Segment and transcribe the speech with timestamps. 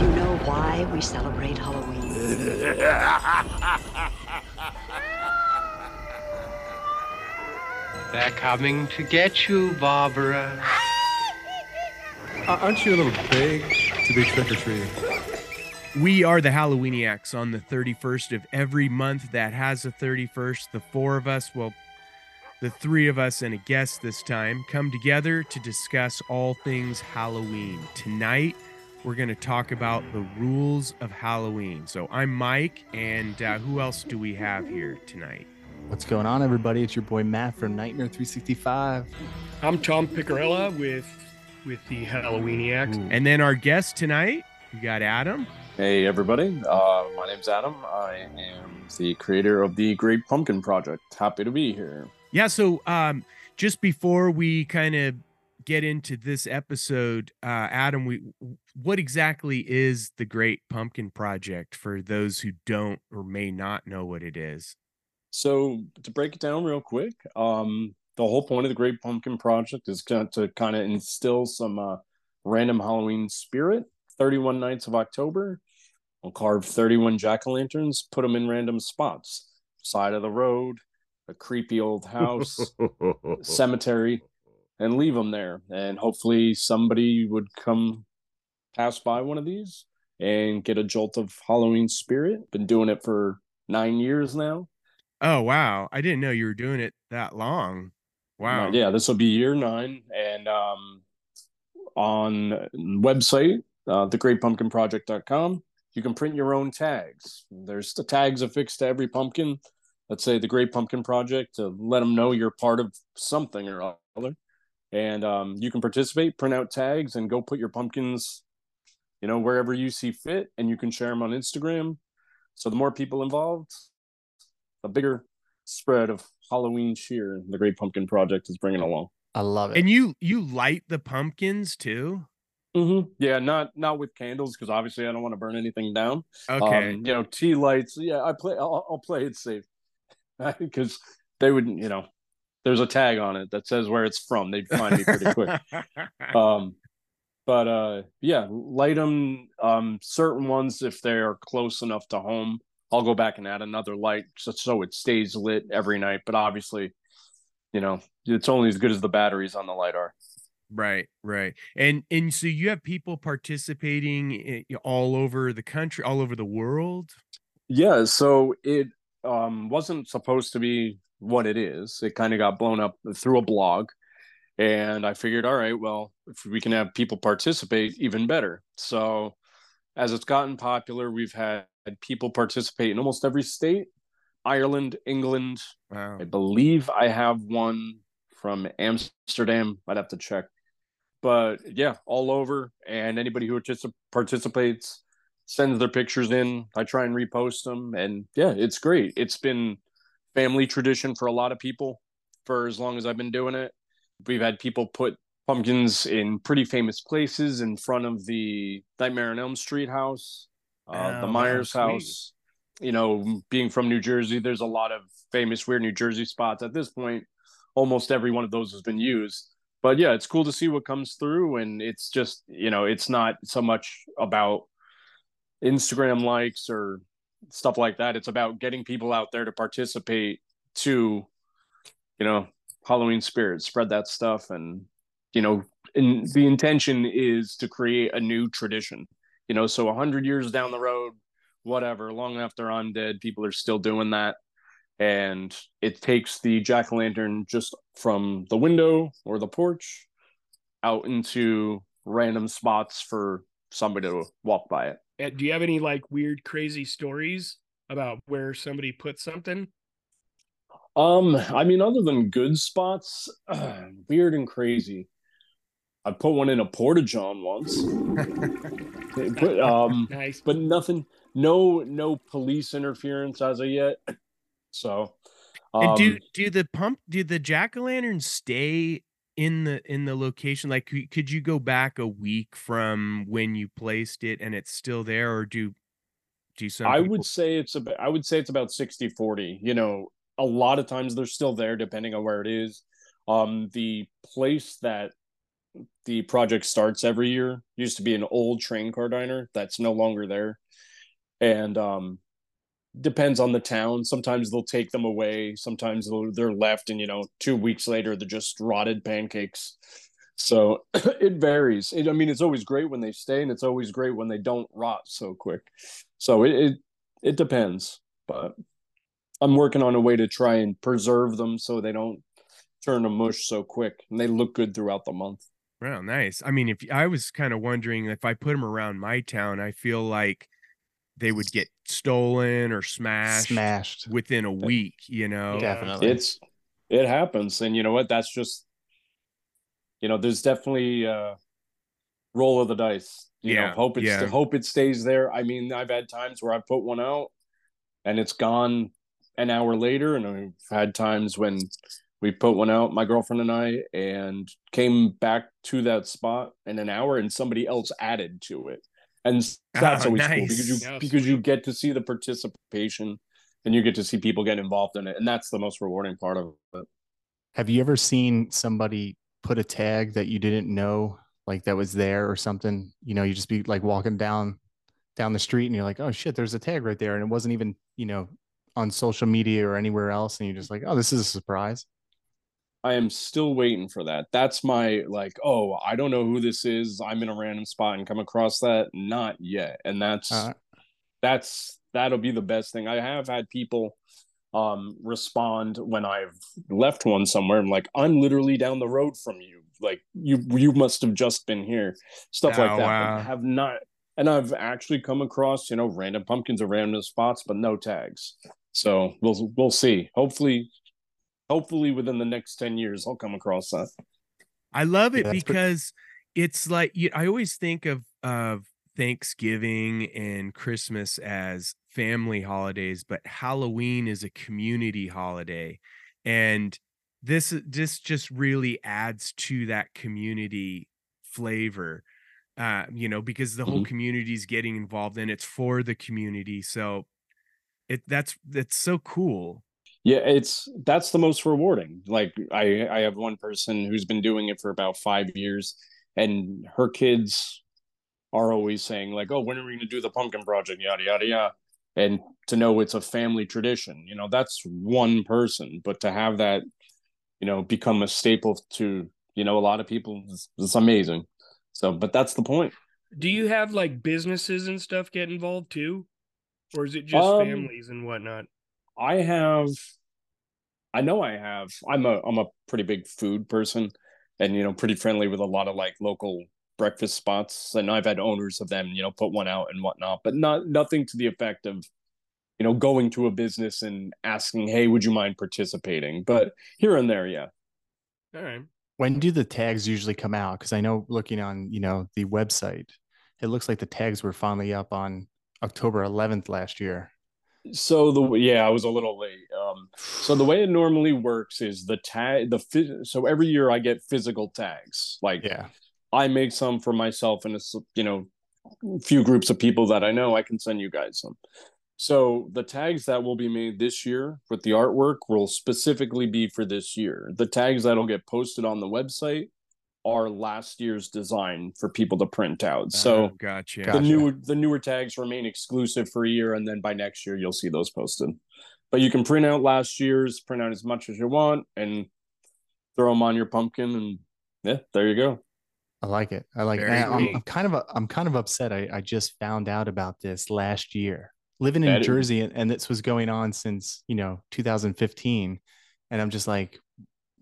[0.00, 2.08] Do you know why we celebrate Halloween?
[8.10, 10.58] They're coming to get you, Barbara.
[12.48, 13.60] Uh, aren't you a little big
[14.06, 14.88] to be trick or treating?
[16.00, 20.70] We are the Halloweeniacs on the 31st of every month that has a 31st.
[20.72, 21.74] The four of us, well,
[22.62, 27.00] the three of us and a guest this time, come together to discuss all things
[27.00, 27.80] Halloween.
[27.94, 28.56] Tonight,
[29.04, 31.86] we're going to talk about the rules of Halloween.
[31.86, 35.46] So I'm Mike, and uh, who else do we have here tonight?
[35.88, 36.82] What's going on, everybody?
[36.82, 39.06] It's your boy Matt from Nightmare 365.
[39.62, 41.06] I'm Tom Picarella with
[41.66, 43.08] with the Halloweeniacs.
[43.10, 45.46] And then our guest tonight, we got Adam.
[45.76, 47.74] Hey everybody, uh, my name's Adam.
[47.84, 51.02] I am the creator of the Great Pumpkin Project.
[51.14, 52.06] Happy to be here.
[52.32, 53.24] Yeah, so um,
[53.56, 55.14] just before we kind of
[55.70, 58.20] get into this episode, uh, Adam, we
[58.74, 64.04] what exactly is the Great Pumpkin Project for those who don't or may not know
[64.04, 64.74] what it is?
[65.30, 69.38] So to break it down real quick, um, the whole point of the Great Pumpkin
[69.38, 71.98] Project is to, to kind of instill some uh,
[72.44, 73.84] random Halloween spirit.
[74.18, 75.60] 31 nights of October,
[76.20, 79.48] we'll carve 31 jack o' lanterns, put them in random spots
[79.82, 80.78] side of the road,
[81.28, 82.58] a creepy old house,
[83.42, 84.20] cemetery,
[84.80, 85.60] and leave them there.
[85.70, 88.04] And hopefully, somebody would come
[88.76, 89.84] pass by one of these
[90.18, 92.50] and get a jolt of Halloween spirit.
[92.50, 94.68] Been doing it for nine years now.
[95.20, 95.88] Oh wow!
[95.92, 97.92] I didn't know you were doing it that long.
[98.38, 98.70] Wow.
[98.72, 101.02] Yeah, this will be year nine, and um,
[101.94, 107.44] on website uh, thegreatpumpkinproject.com, you can print your own tags.
[107.50, 109.58] There's the tags affixed to every pumpkin.
[110.08, 113.94] Let's say the Great Pumpkin Project to let them know you're part of something or
[114.16, 114.34] other.
[114.92, 118.42] And um, you can participate, print out tags, and go put your pumpkins,
[119.20, 121.96] you know, wherever you see fit, and you can share them on Instagram.
[122.56, 123.70] So the more people involved,
[124.82, 125.24] the bigger
[125.64, 129.08] spread of Halloween cheer the Great Pumpkin Project is bringing along.
[129.34, 129.78] I love it.
[129.78, 132.26] And you you light the pumpkins too?
[132.76, 133.10] Mm-hmm.
[133.18, 136.24] Yeah, not not with candles because obviously I don't want to burn anything down.
[136.48, 136.94] Okay.
[136.94, 137.96] Um, you know, tea lights.
[137.96, 138.54] Yeah, I play.
[138.54, 139.64] I'll, I'll play it safe
[140.58, 140.98] because
[141.38, 142.06] they wouldn't You know,
[142.64, 144.50] there's a tag on it that says where it's from.
[144.50, 145.60] They'd find me pretty quick.
[146.34, 146.74] um,
[147.46, 149.48] but uh, yeah, light them.
[149.62, 152.58] Um, certain ones if they are close enough to home,
[152.92, 156.20] I'll go back and add another light so, so it stays lit every night.
[156.26, 156.92] But obviously,
[157.72, 160.12] you know, it's only as good as the batteries on the light are.
[160.72, 161.54] Right, right.
[161.76, 166.44] And and so you have people participating i- all over the country, all over the
[166.44, 167.10] world?
[167.68, 168.88] Yeah, so it
[169.24, 172.00] um, wasn't supposed to be what it is.
[172.02, 173.90] It kind of got blown up through a blog.
[174.58, 178.62] And I figured, all right, well, if we can have people participate, even better.
[178.76, 179.34] So
[179.96, 181.64] as it's gotten popular, we've had
[182.02, 183.88] people participate in almost every state
[184.44, 185.60] Ireland, England.
[185.90, 186.18] Wow.
[186.20, 188.00] I believe I have one
[188.40, 189.78] from Amsterdam.
[189.86, 190.46] I'd have to check.
[191.22, 192.72] But yeah, all over.
[192.88, 195.02] And anybody who just participates
[195.50, 196.64] sends their pictures in.
[196.76, 197.92] I try and repost them.
[197.94, 199.12] And yeah, it's great.
[199.16, 199.78] It's been
[200.32, 202.00] family tradition for a lot of people
[202.46, 203.72] for as long as I've been doing it.
[204.28, 205.16] We've had people put
[205.48, 210.46] pumpkins in pretty famous places in front of the Nightmare on Elm Street house,
[210.86, 212.32] uh, Oh, the Myers house.
[212.80, 215.00] You know, being from New Jersey, there's a lot of
[215.32, 216.62] famous weird New Jersey spots.
[216.62, 217.24] At this point,
[217.74, 219.48] almost every one of those has been used.
[219.82, 221.56] But yeah, it's cool to see what comes through.
[221.56, 224.62] And it's just, you know, it's not so much about
[225.64, 227.00] Instagram likes or
[227.50, 228.16] stuff like that.
[228.16, 230.40] It's about getting people out there to participate
[230.76, 231.26] to,
[232.18, 232.46] you know,
[232.86, 234.50] Halloween spirit, spread that stuff.
[234.50, 234.82] And,
[235.32, 235.62] you know,
[235.94, 239.06] and the intention is to create a new tradition,
[239.48, 241.12] you know, so a hundred years down the road,
[241.62, 244.36] whatever, long after I'm dead, people are still doing that.
[244.98, 250.06] And it takes the jack o' lantern just from the window or the porch
[250.82, 254.98] out into random spots for somebody to walk by it.
[255.20, 257.56] Uh, Do you have any like weird, crazy stories
[257.88, 259.68] about where somebody put something?
[260.96, 263.28] Um, I mean, other than good spots,
[264.08, 265.08] weird and crazy.
[266.04, 267.82] I put one in a porta john once,
[269.40, 270.40] but um, Nice.
[270.40, 273.96] but nothing, no, no police interference as of yet.
[274.72, 275.14] So,
[275.74, 279.02] and do um, do the pump do the jack-o'-lanterns stay
[279.40, 280.68] in the in the location?
[280.68, 285.02] Like could, you go back a week from when you placed it and it's still
[285.02, 285.74] there or do
[286.58, 289.58] do some I people- would say it's about I would say it's about 60 40.
[289.62, 292.82] You know, a lot of times they're still there depending on where it is.
[293.26, 295.12] Um the place that
[296.04, 297.62] the project starts every year.
[297.76, 300.58] Used to be an old train car diner that's no longer there,
[301.40, 302.18] and um,
[302.98, 304.04] depends on the town.
[304.04, 305.54] Sometimes they'll take them away.
[305.56, 309.76] Sometimes they're left, and you know, two weeks later they're just rotted pancakes.
[310.36, 311.92] So it varies.
[311.92, 314.38] It, I mean, it's always great when they stay, and it's always great when they
[314.38, 315.62] don't rot so quick.
[316.18, 316.78] So it it,
[317.22, 318.54] it depends, but
[319.40, 322.22] I'm working on a way to try and preserve them so they don't
[322.84, 325.44] turn to mush so quick, and they look good throughout the month.
[325.80, 326.42] Well, nice.
[326.44, 329.60] I mean, if I was kind of wondering if I put them around my town,
[329.60, 330.46] I feel like
[331.20, 334.08] they would get stolen or smashed, Smashed.
[334.10, 334.94] within a week.
[335.08, 336.08] You know, Definitely.
[336.10, 336.40] It's
[336.88, 338.08] it happens, and you know what?
[338.08, 338.66] That's just
[340.00, 341.34] you know, there's definitely uh
[342.34, 343.28] roll of the dice.
[343.42, 344.26] You Yeah, know, hope it's yeah.
[344.28, 345.32] hope it stays there.
[345.32, 347.28] I mean, I've had times where I put one out
[348.04, 348.90] and it's gone
[349.38, 351.58] an hour later, and I've had times when
[352.22, 356.78] we put one out, my girlfriend and I, and came back to that spot in
[356.78, 358.86] an hour, and somebody else added to it,
[359.24, 359.42] and
[359.76, 361.30] oh, that's Oh, always cool because you Yeah, because sweet.
[361.30, 363.18] you get to see the participation,
[363.64, 366.16] and you get to see people get involved in it, and that's the most rewarding
[366.16, 366.84] part of it.
[367.54, 371.92] Have you ever seen somebody put a tag that you didn't know, like that was
[371.92, 372.92] there or something?
[373.04, 374.58] You know, you just be like walking down
[375.16, 377.14] down the street and you're like, oh shit, there's a tag right there.
[377.16, 378.28] And it wasn't even, you know,
[378.76, 380.38] on social media or anywhere else.
[380.38, 381.84] And you're just like, oh, this is a surprise.
[382.82, 384.26] I am still waiting for that.
[384.32, 387.00] That's my like, oh, I don't know who this is.
[387.04, 388.88] I'm in a random spot and come across that.
[388.94, 389.80] Not yet.
[389.84, 390.52] And that's Uh,
[391.22, 392.88] that's that'll be the best thing.
[392.88, 393.96] I have had people
[394.52, 396.36] um respond when I've
[396.70, 397.58] left one somewhere.
[397.58, 399.60] I'm like, I'm literally down the road from you.
[399.80, 401.96] Like you you must have just been here.
[402.30, 402.78] Stuff Oh, like that.
[402.78, 403.16] wow.
[403.16, 403.76] But have not
[404.16, 408.36] and I've actually come across, you know, random pumpkins or random spots, but no tags.
[408.72, 410.10] So we'll we'll see.
[410.14, 410.70] Hopefully
[411.50, 413.90] hopefully within the next 10 years I'll come across that.
[414.72, 415.92] I love it Yeah, that's pre- because
[416.34, 418.66] it's like you, I always think of of
[418.96, 425.80] Thanksgiving and Christmas as family holidays, but Halloween is a community holiday,
[426.24, 426.78] and
[427.22, 430.88] this this just really adds to that community
[431.22, 432.04] flavor.
[432.58, 433.82] Uh, you know, because the whole Mhm.
[433.82, 436.60] community is getting involved and it's for the community.
[436.62, 437.06] So
[437.88, 439.64] it that's that's so cool.
[440.04, 442.02] Yeah, it's that's the most rewarding.
[442.06, 445.76] Like I I have one person who's been doing it for about 5 years
[446.16, 447.62] and her kids
[448.32, 451.04] are always saying like, "Oh, when are we going to do the pumpkin project?" yada
[451.04, 451.54] yada yada.
[451.96, 456.38] And to know it's a family tradition, you know, that's one person, but to have
[456.38, 456.62] that,
[457.40, 461.24] you know, become a staple to, you know, a lot of people it's, it's amazing.
[461.74, 462.74] So, but that's the point.
[463.16, 466.06] Do you have like businesses and stuff get involved too?
[466.74, 468.46] Or is it just Um, families and whatnot?
[469.00, 469.68] I have
[470.94, 473.90] I know I have I'm a I'm a pretty big food person
[474.38, 476.44] and you know pretty friendly with a lot of like local
[476.78, 480.20] breakfast spots and I've had owners of them you know put one out and whatnot
[480.24, 481.84] but not nothing to the effect of
[482.58, 486.96] you know going to a business and asking hey would you mind participating but here
[486.96, 487.46] and there yeah
[488.34, 488.62] All right.
[488.96, 490.58] when do the tags usually come out?
[490.58, 492.88] Because I know looking on, you know, the website,
[493.40, 495.26] it looks like the tags were finally up on
[495.62, 497.10] October 11th last year.
[497.72, 501.60] So the yeah I was a little late um so the way it normally works
[501.60, 505.66] is the tag the so every year I get physical tags like Yeah.
[506.12, 508.26] I make some for myself and a s- you know
[509.02, 510.36] few groups of people that I know.
[510.36, 511.36] I can send you guys some.
[511.96, 516.48] So the tags that will be made this year with the artwork will specifically be
[516.48, 517.30] for this year.
[517.36, 519.50] The tags that'll get posted on the website
[520.04, 522.90] are last year's design for people to print out.
[522.92, 523.80] So Oh, gotcha.
[523.80, 524.00] the Gotcha.
[524.00, 527.52] new the newer tags remain exclusive for a year, and then by next year you'll
[527.52, 528.30] see those posted.
[528.90, 532.06] But you can print out last year's, print out as much as you want, and
[532.96, 534.18] throw them on your pumpkin, and
[534.64, 535.40] yeah, there you go.
[536.02, 536.46] I like it.
[536.56, 536.86] I like it.
[536.86, 537.36] Very I'm.
[537.36, 538.72] I'm kind of I'm kind of upset.
[538.72, 541.32] I, I just found out about this last year.
[541.60, 544.42] Living in That New is- Jersey and, and this was going on since, you know,
[544.50, 545.60] 2015.
[546.10, 546.78] And I'm just like,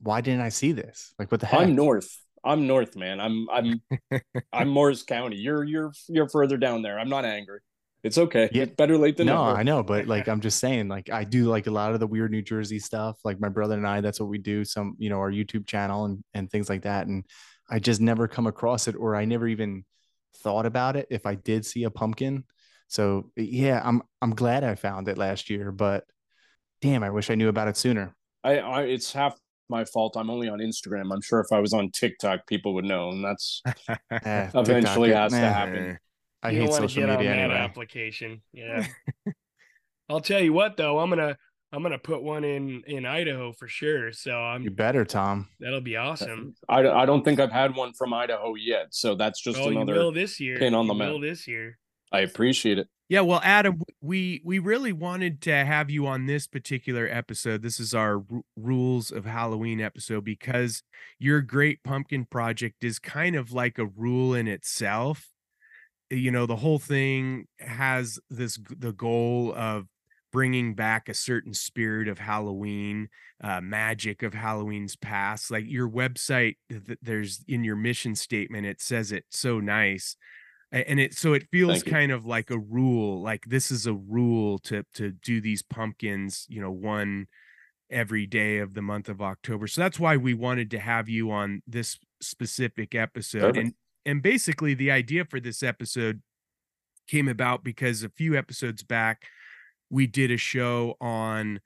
[0.03, 1.15] why didn't I see this?
[1.21, 1.61] Like what the heck?
[1.61, 2.11] I'm north.
[2.45, 3.21] I'm north, man.
[3.21, 3.83] I'm I'm
[4.53, 5.37] I'm Morris County.
[5.37, 6.99] You're you're you're further down there.
[6.99, 7.61] I'm not angry.
[8.05, 8.49] It's okay.
[8.53, 8.67] Yeah.
[8.67, 9.59] Better late than no, never.
[9.59, 12.07] I know, but like I'm just saying, like I do like a lot of the
[12.07, 13.19] weird New Jersey stuff.
[13.25, 14.65] Like my brother and I, that's what we do.
[14.65, 17.07] Some, you know, our YouTube channel and and things like that.
[17.07, 17.25] And
[17.69, 19.85] I just never come across it, or I never even
[20.39, 22.45] thought about it if I did see a pumpkin.
[22.87, 26.05] So yeah, I'm I'm glad I found it last year, but
[26.81, 28.15] damn, I wish I knew about it sooner.
[28.45, 29.39] I, I it's half
[29.71, 30.17] my fault.
[30.17, 31.13] I'm only on Instagram.
[31.13, 33.63] I'm sure if I was on TikTok, people would know, and that's
[34.11, 35.99] Eh, Eventually TikTok, has to eh, happen.
[36.43, 37.59] I you hate don't social get media on that anyway.
[37.59, 38.43] application.
[38.53, 38.87] Yeah.
[40.09, 41.37] I'll tell you what though, I'm gonna
[41.73, 44.13] I'm gonna put one in in Idaho for sure.
[44.13, 45.49] So I'm you better, Tom.
[45.61, 46.55] that'll be awesome.
[46.69, 49.81] I, I don't think I've had one from Idaho yet, so that's just oh, you
[49.81, 49.99] another.
[49.99, 50.59] will this year.
[50.59, 51.09] pin on You the map.
[51.11, 51.79] will this year.
[52.13, 52.89] I appreciate it.
[53.09, 57.63] Yeah, well, Adam, we we really wanted to have you on this particular episode.
[57.63, 60.83] This is our Ru- rules of Halloween episode because
[61.19, 65.29] your Great Pumpkin Project is kind of like a rule in itself.
[66.11, 69.87] You know, the whole thing has this the goal of
[70.31, 73.09] bringing back a certain spirit of Halloween,
[73.43, 75.51] uh, magic of Halloween's past.
[75.51, 80.15] Like your website, th- there's in your mission statement, it says it so nice
[80.71, 84.59] and it so it feels kind of like a rule like this is a rule
[84.59, 87.27] to to do these pumpkins you know one
[87.91, 89.67] every day of the month of october.
[89.67, 93.41] So that's why we wanted to have you on this specific episode.
[93.41, 93.59] Perfect.
[93.59, 96.23] and and basically the idea for this episode
[97.09, 99.23] came about because a few episodes back
[99.91, 101.61] we did a show on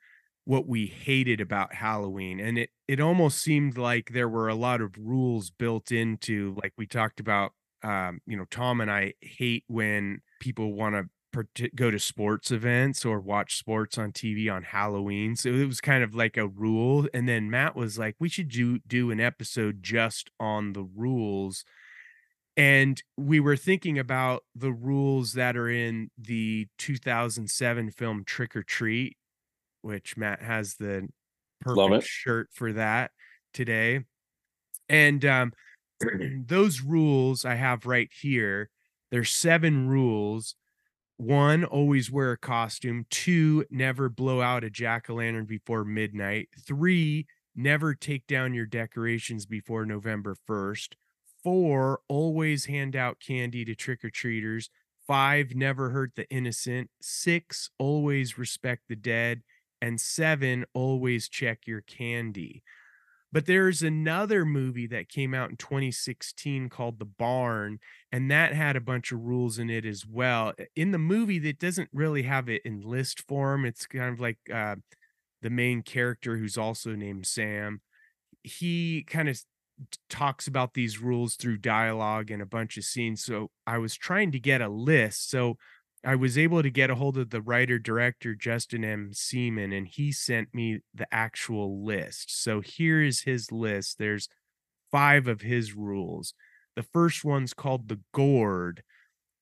[0.45, 2.41] what we hated about Halloween.
[2.41, 6.73] And it it almost seemed like there were a lot of rules built into like
[6.77, 11.71] we talked about um you know Tom and I hate when people want to parti-
[11.75, 16.05] go to sports events or watch sports on TV on Halloween so it was kind
[16.05, 19.83] of like a rule and then Matt was like we should do do an episode
[19.83, 21.65] just on the rules
[22.57, 28.62] and we were thinking about the rules that are in the 2007 film Trick 'r
[28.62, 29.17] Treat,
[29.81, 31.09] which Matt has the
[31.61, 33.12] perfect shirt for that
[33.55, 34.01] today.
[34.89, 35.53] And um,
[36.47, 38.71] those rules I have right here.
[39.11, 40.55] There's seven rules.
[41.17, 43.07] One, always wear a costume.
[43.11, 46.49] Two, never blow out a jack o' lantern before midnight.
[46.67, 50.95] Three, never take down your decorations before November 1st.
[51.43, 54.71] Four, always hand out candy to trick or treaters.
[55.07, 56.91] Five, never hurt the innocent.
[57.01, 59.43] Six, always respect the dead.
[59.81, 62.63] And seven, always check your candy.
[63.33, 67.79] But there's another movie that came out in 2016 called The Barn,
[68.11, 70.53] and that had a bunch of rules in it as well.
[70.77, 73.65] In the movie, that doesn't really have it in list form.
[73.65, 74.77] It's kind of like uh,
[75.41, 77.81] the main character, who's also named Sam.
[78.43, 79.41] He kind of
[80.11, 83.25] talks about these rules through dialogue and a bunch of scenes.
[83.25, 85.31] So I was trying to get a list.
[85.31, 85.57] So
[86.05, 89.13] I was able to get a hold of the writer director Justin M.
[89.13, 92.43] Seaman, and he sent me the actual list.
[92.43, 93.99] So here is his list.
[93.99, 94.29] There's
[94.91, 96.35] five of his rules.
[96.75, 98.83] The first one's called the gourd.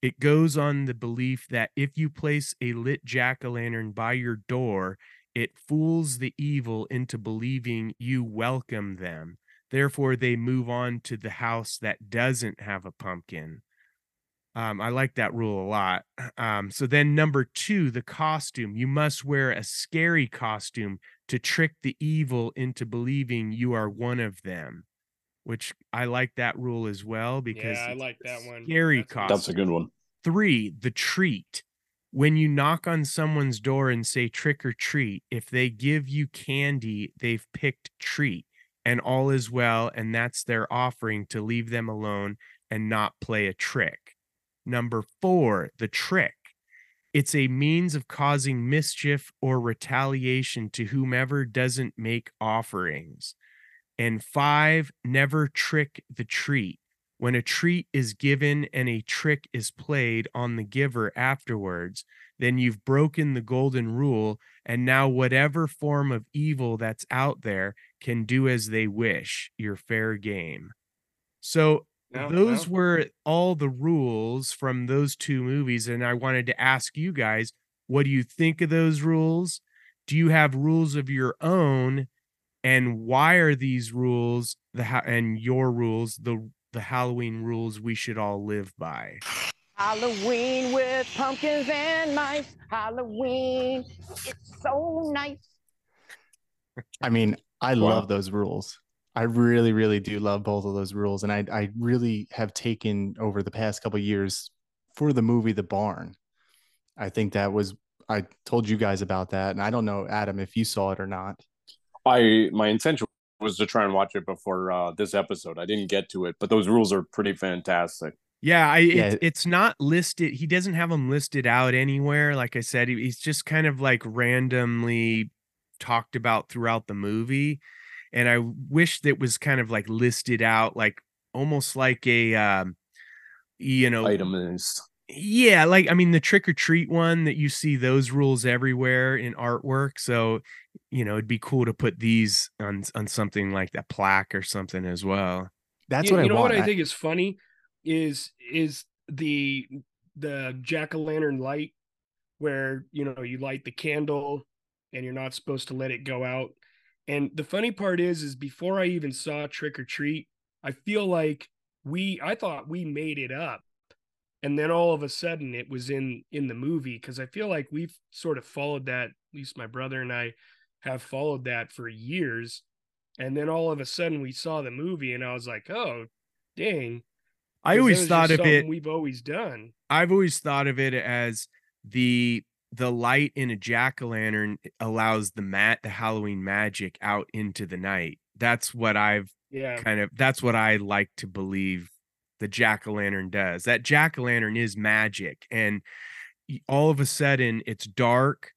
[0.03, 4.13] It goes on the belief that if you place a lit jack o' lantern by
[4.15, 4.99] your door,
[5.35, 9.39] it fools the evil into believing you welcome them.
[9.71, 13.63] Therefore, they move on to the house that doesn't have a pumpkin.
[14.55, 16.05] Um, I like that rule a lot.
[16.39, 18.75] Um, so then number two, the costume.
[18.75, 24.21] You must wear a scary costume to trick the evil into believing you are one
[24.21, 24.85] of them,
[25.45, 28.65] which I like that rule as well because Yeah, I like that one.
[28.65, 29.37] Scary That's costume.
[29.37, 29.89] That's a good one.
[30.25, 31.63] Three, the treat.
[32.11, 36.27] When you knock on someone's door and say trick or treat, if they give you
[36.27, 38.47] candy, they've picked treat
[38.85, 39.91] and all is well.
[39.95, 42.39] And that's their offering to leave them alone
[42.71, 44.10] and not play a trick.
[44.71, 46.37] Number four, the trick.
[47.13, 53.35] It's a means of causing mischief or retaliation to whomever doesn't make offerings.
[53.99, 56.79] And five, never trick the treat.
[57.19, 62.05] When a treat is given and a trick is played on the giver afterwards,
[62.39, 64.39] then you've broken the golden rule.
[64.65, 69.51] And now, whatever form of evil that's out there can do as they wish.
[69.59, 70.71] You're fair game.
[71.41, 72.73] So, No, those no.
[72.73, 75.87] were all the rules from those two movies.
[75.89, 77.53] And I wanted to ask you guys,
[77.87, 79.61] what do you think of those rules?
[80.07, 82.09] Do you have rules of your own?
[82.65, 87.95] And why are these rules the ha- and your rules the the Halloween rules we
[87.95, 89.19] should all live by?
[89.75, 92.55] Halloween with pumpkins and mice.
[92.69, 95.39] Halloween, it's so nice.
[97.01, 97.81] I mean, I Wow.
[97.89, 98.79] love those rules.
[99.21, 103.17] I really, really do love both of those rules, and I, I really have taken
[103.21, 104.51] over the past couple years
[104.97, 106.15] for the movie The Barn.
[106.97, 107.75] I think that was
[108.09, 111.01] I told you guys about that, and I don't know, Adam, if you saw it
[111.01, 111.39] or not.
[112.07, 113.07] I my intention
[113.41, 115.59] was to try and watch it before uh, this episode.
[115.59, 118.15] I didn't get to it, but those rules are pretty fantastic.
[118.41, 119.05] Yeah, I Yeah.
[119.05, 120.33] It's, it's not listed.
[120.33, 122.35] He doesn't have them listed out anywhere.
[122.35, 125.31] Like I said, he- he's just kind of like randomly
[125.79, 127.61] talked about throughout the movie.
[128.13, 131.01] And I wish that was kind of like listed out, like
[131.35, 132.77] almost like a, um,
[133.59, 137.49] you know, Item is Yeah, like I mean the trick or treat one that you
[137.49, 139.93] see those rules everywhere in artwork.
[139.99, 140.41] So,
[140.91, 144.43] you know, it'd be cool to put these on on something like that plaque or
[144.43, 145.51] something as well.
[145.89, 146.53] That's you, what I know want.
[146.53, 147.39] what I think is funny
[147.85, 149.67] is is the
[150.17, 151.73] the jack o' lantern light
[152.39, 154.47] where you know you light the candle
[154.93, 156.51] and you're not supposed to let it go out.
[157.09, 160.29] And the funny part is is before I even saw trick or treat,
[160.63, 161.49] I feel like
[161.85, 163.63] we I thought we made it up.
[164.43, 167.49] And then all of a sudden it was in in the movie because I feel
[167.49, 170.35] like we've sort of followed that, at least my brother and I
[170.81, 172.63] have followed that for years.
[173.19, 176.07] And then all of a sudden we saw the movie and I was like, "Oh,
[176.57, 177.03] dang."
[177.65, 179.73] I always thought of it we've always done.
[179.91, 181.49] I've always thought of it as
[181.85, 187.67] the the light in a jack-o'-lantern eh, allows the mat the Halloween magic out into
[187.67, 188.19] the night.
[188.37, 189.77] That's what I've Yeah.
[189.83, 191.91] kind of that's what I like to believe
[192.39, 193.65] the jack-o'-lantern does.
[193.65, 195.83] That jack-o'-lantern is magic and
[196.69, 198.53] all of a sudden it's dark,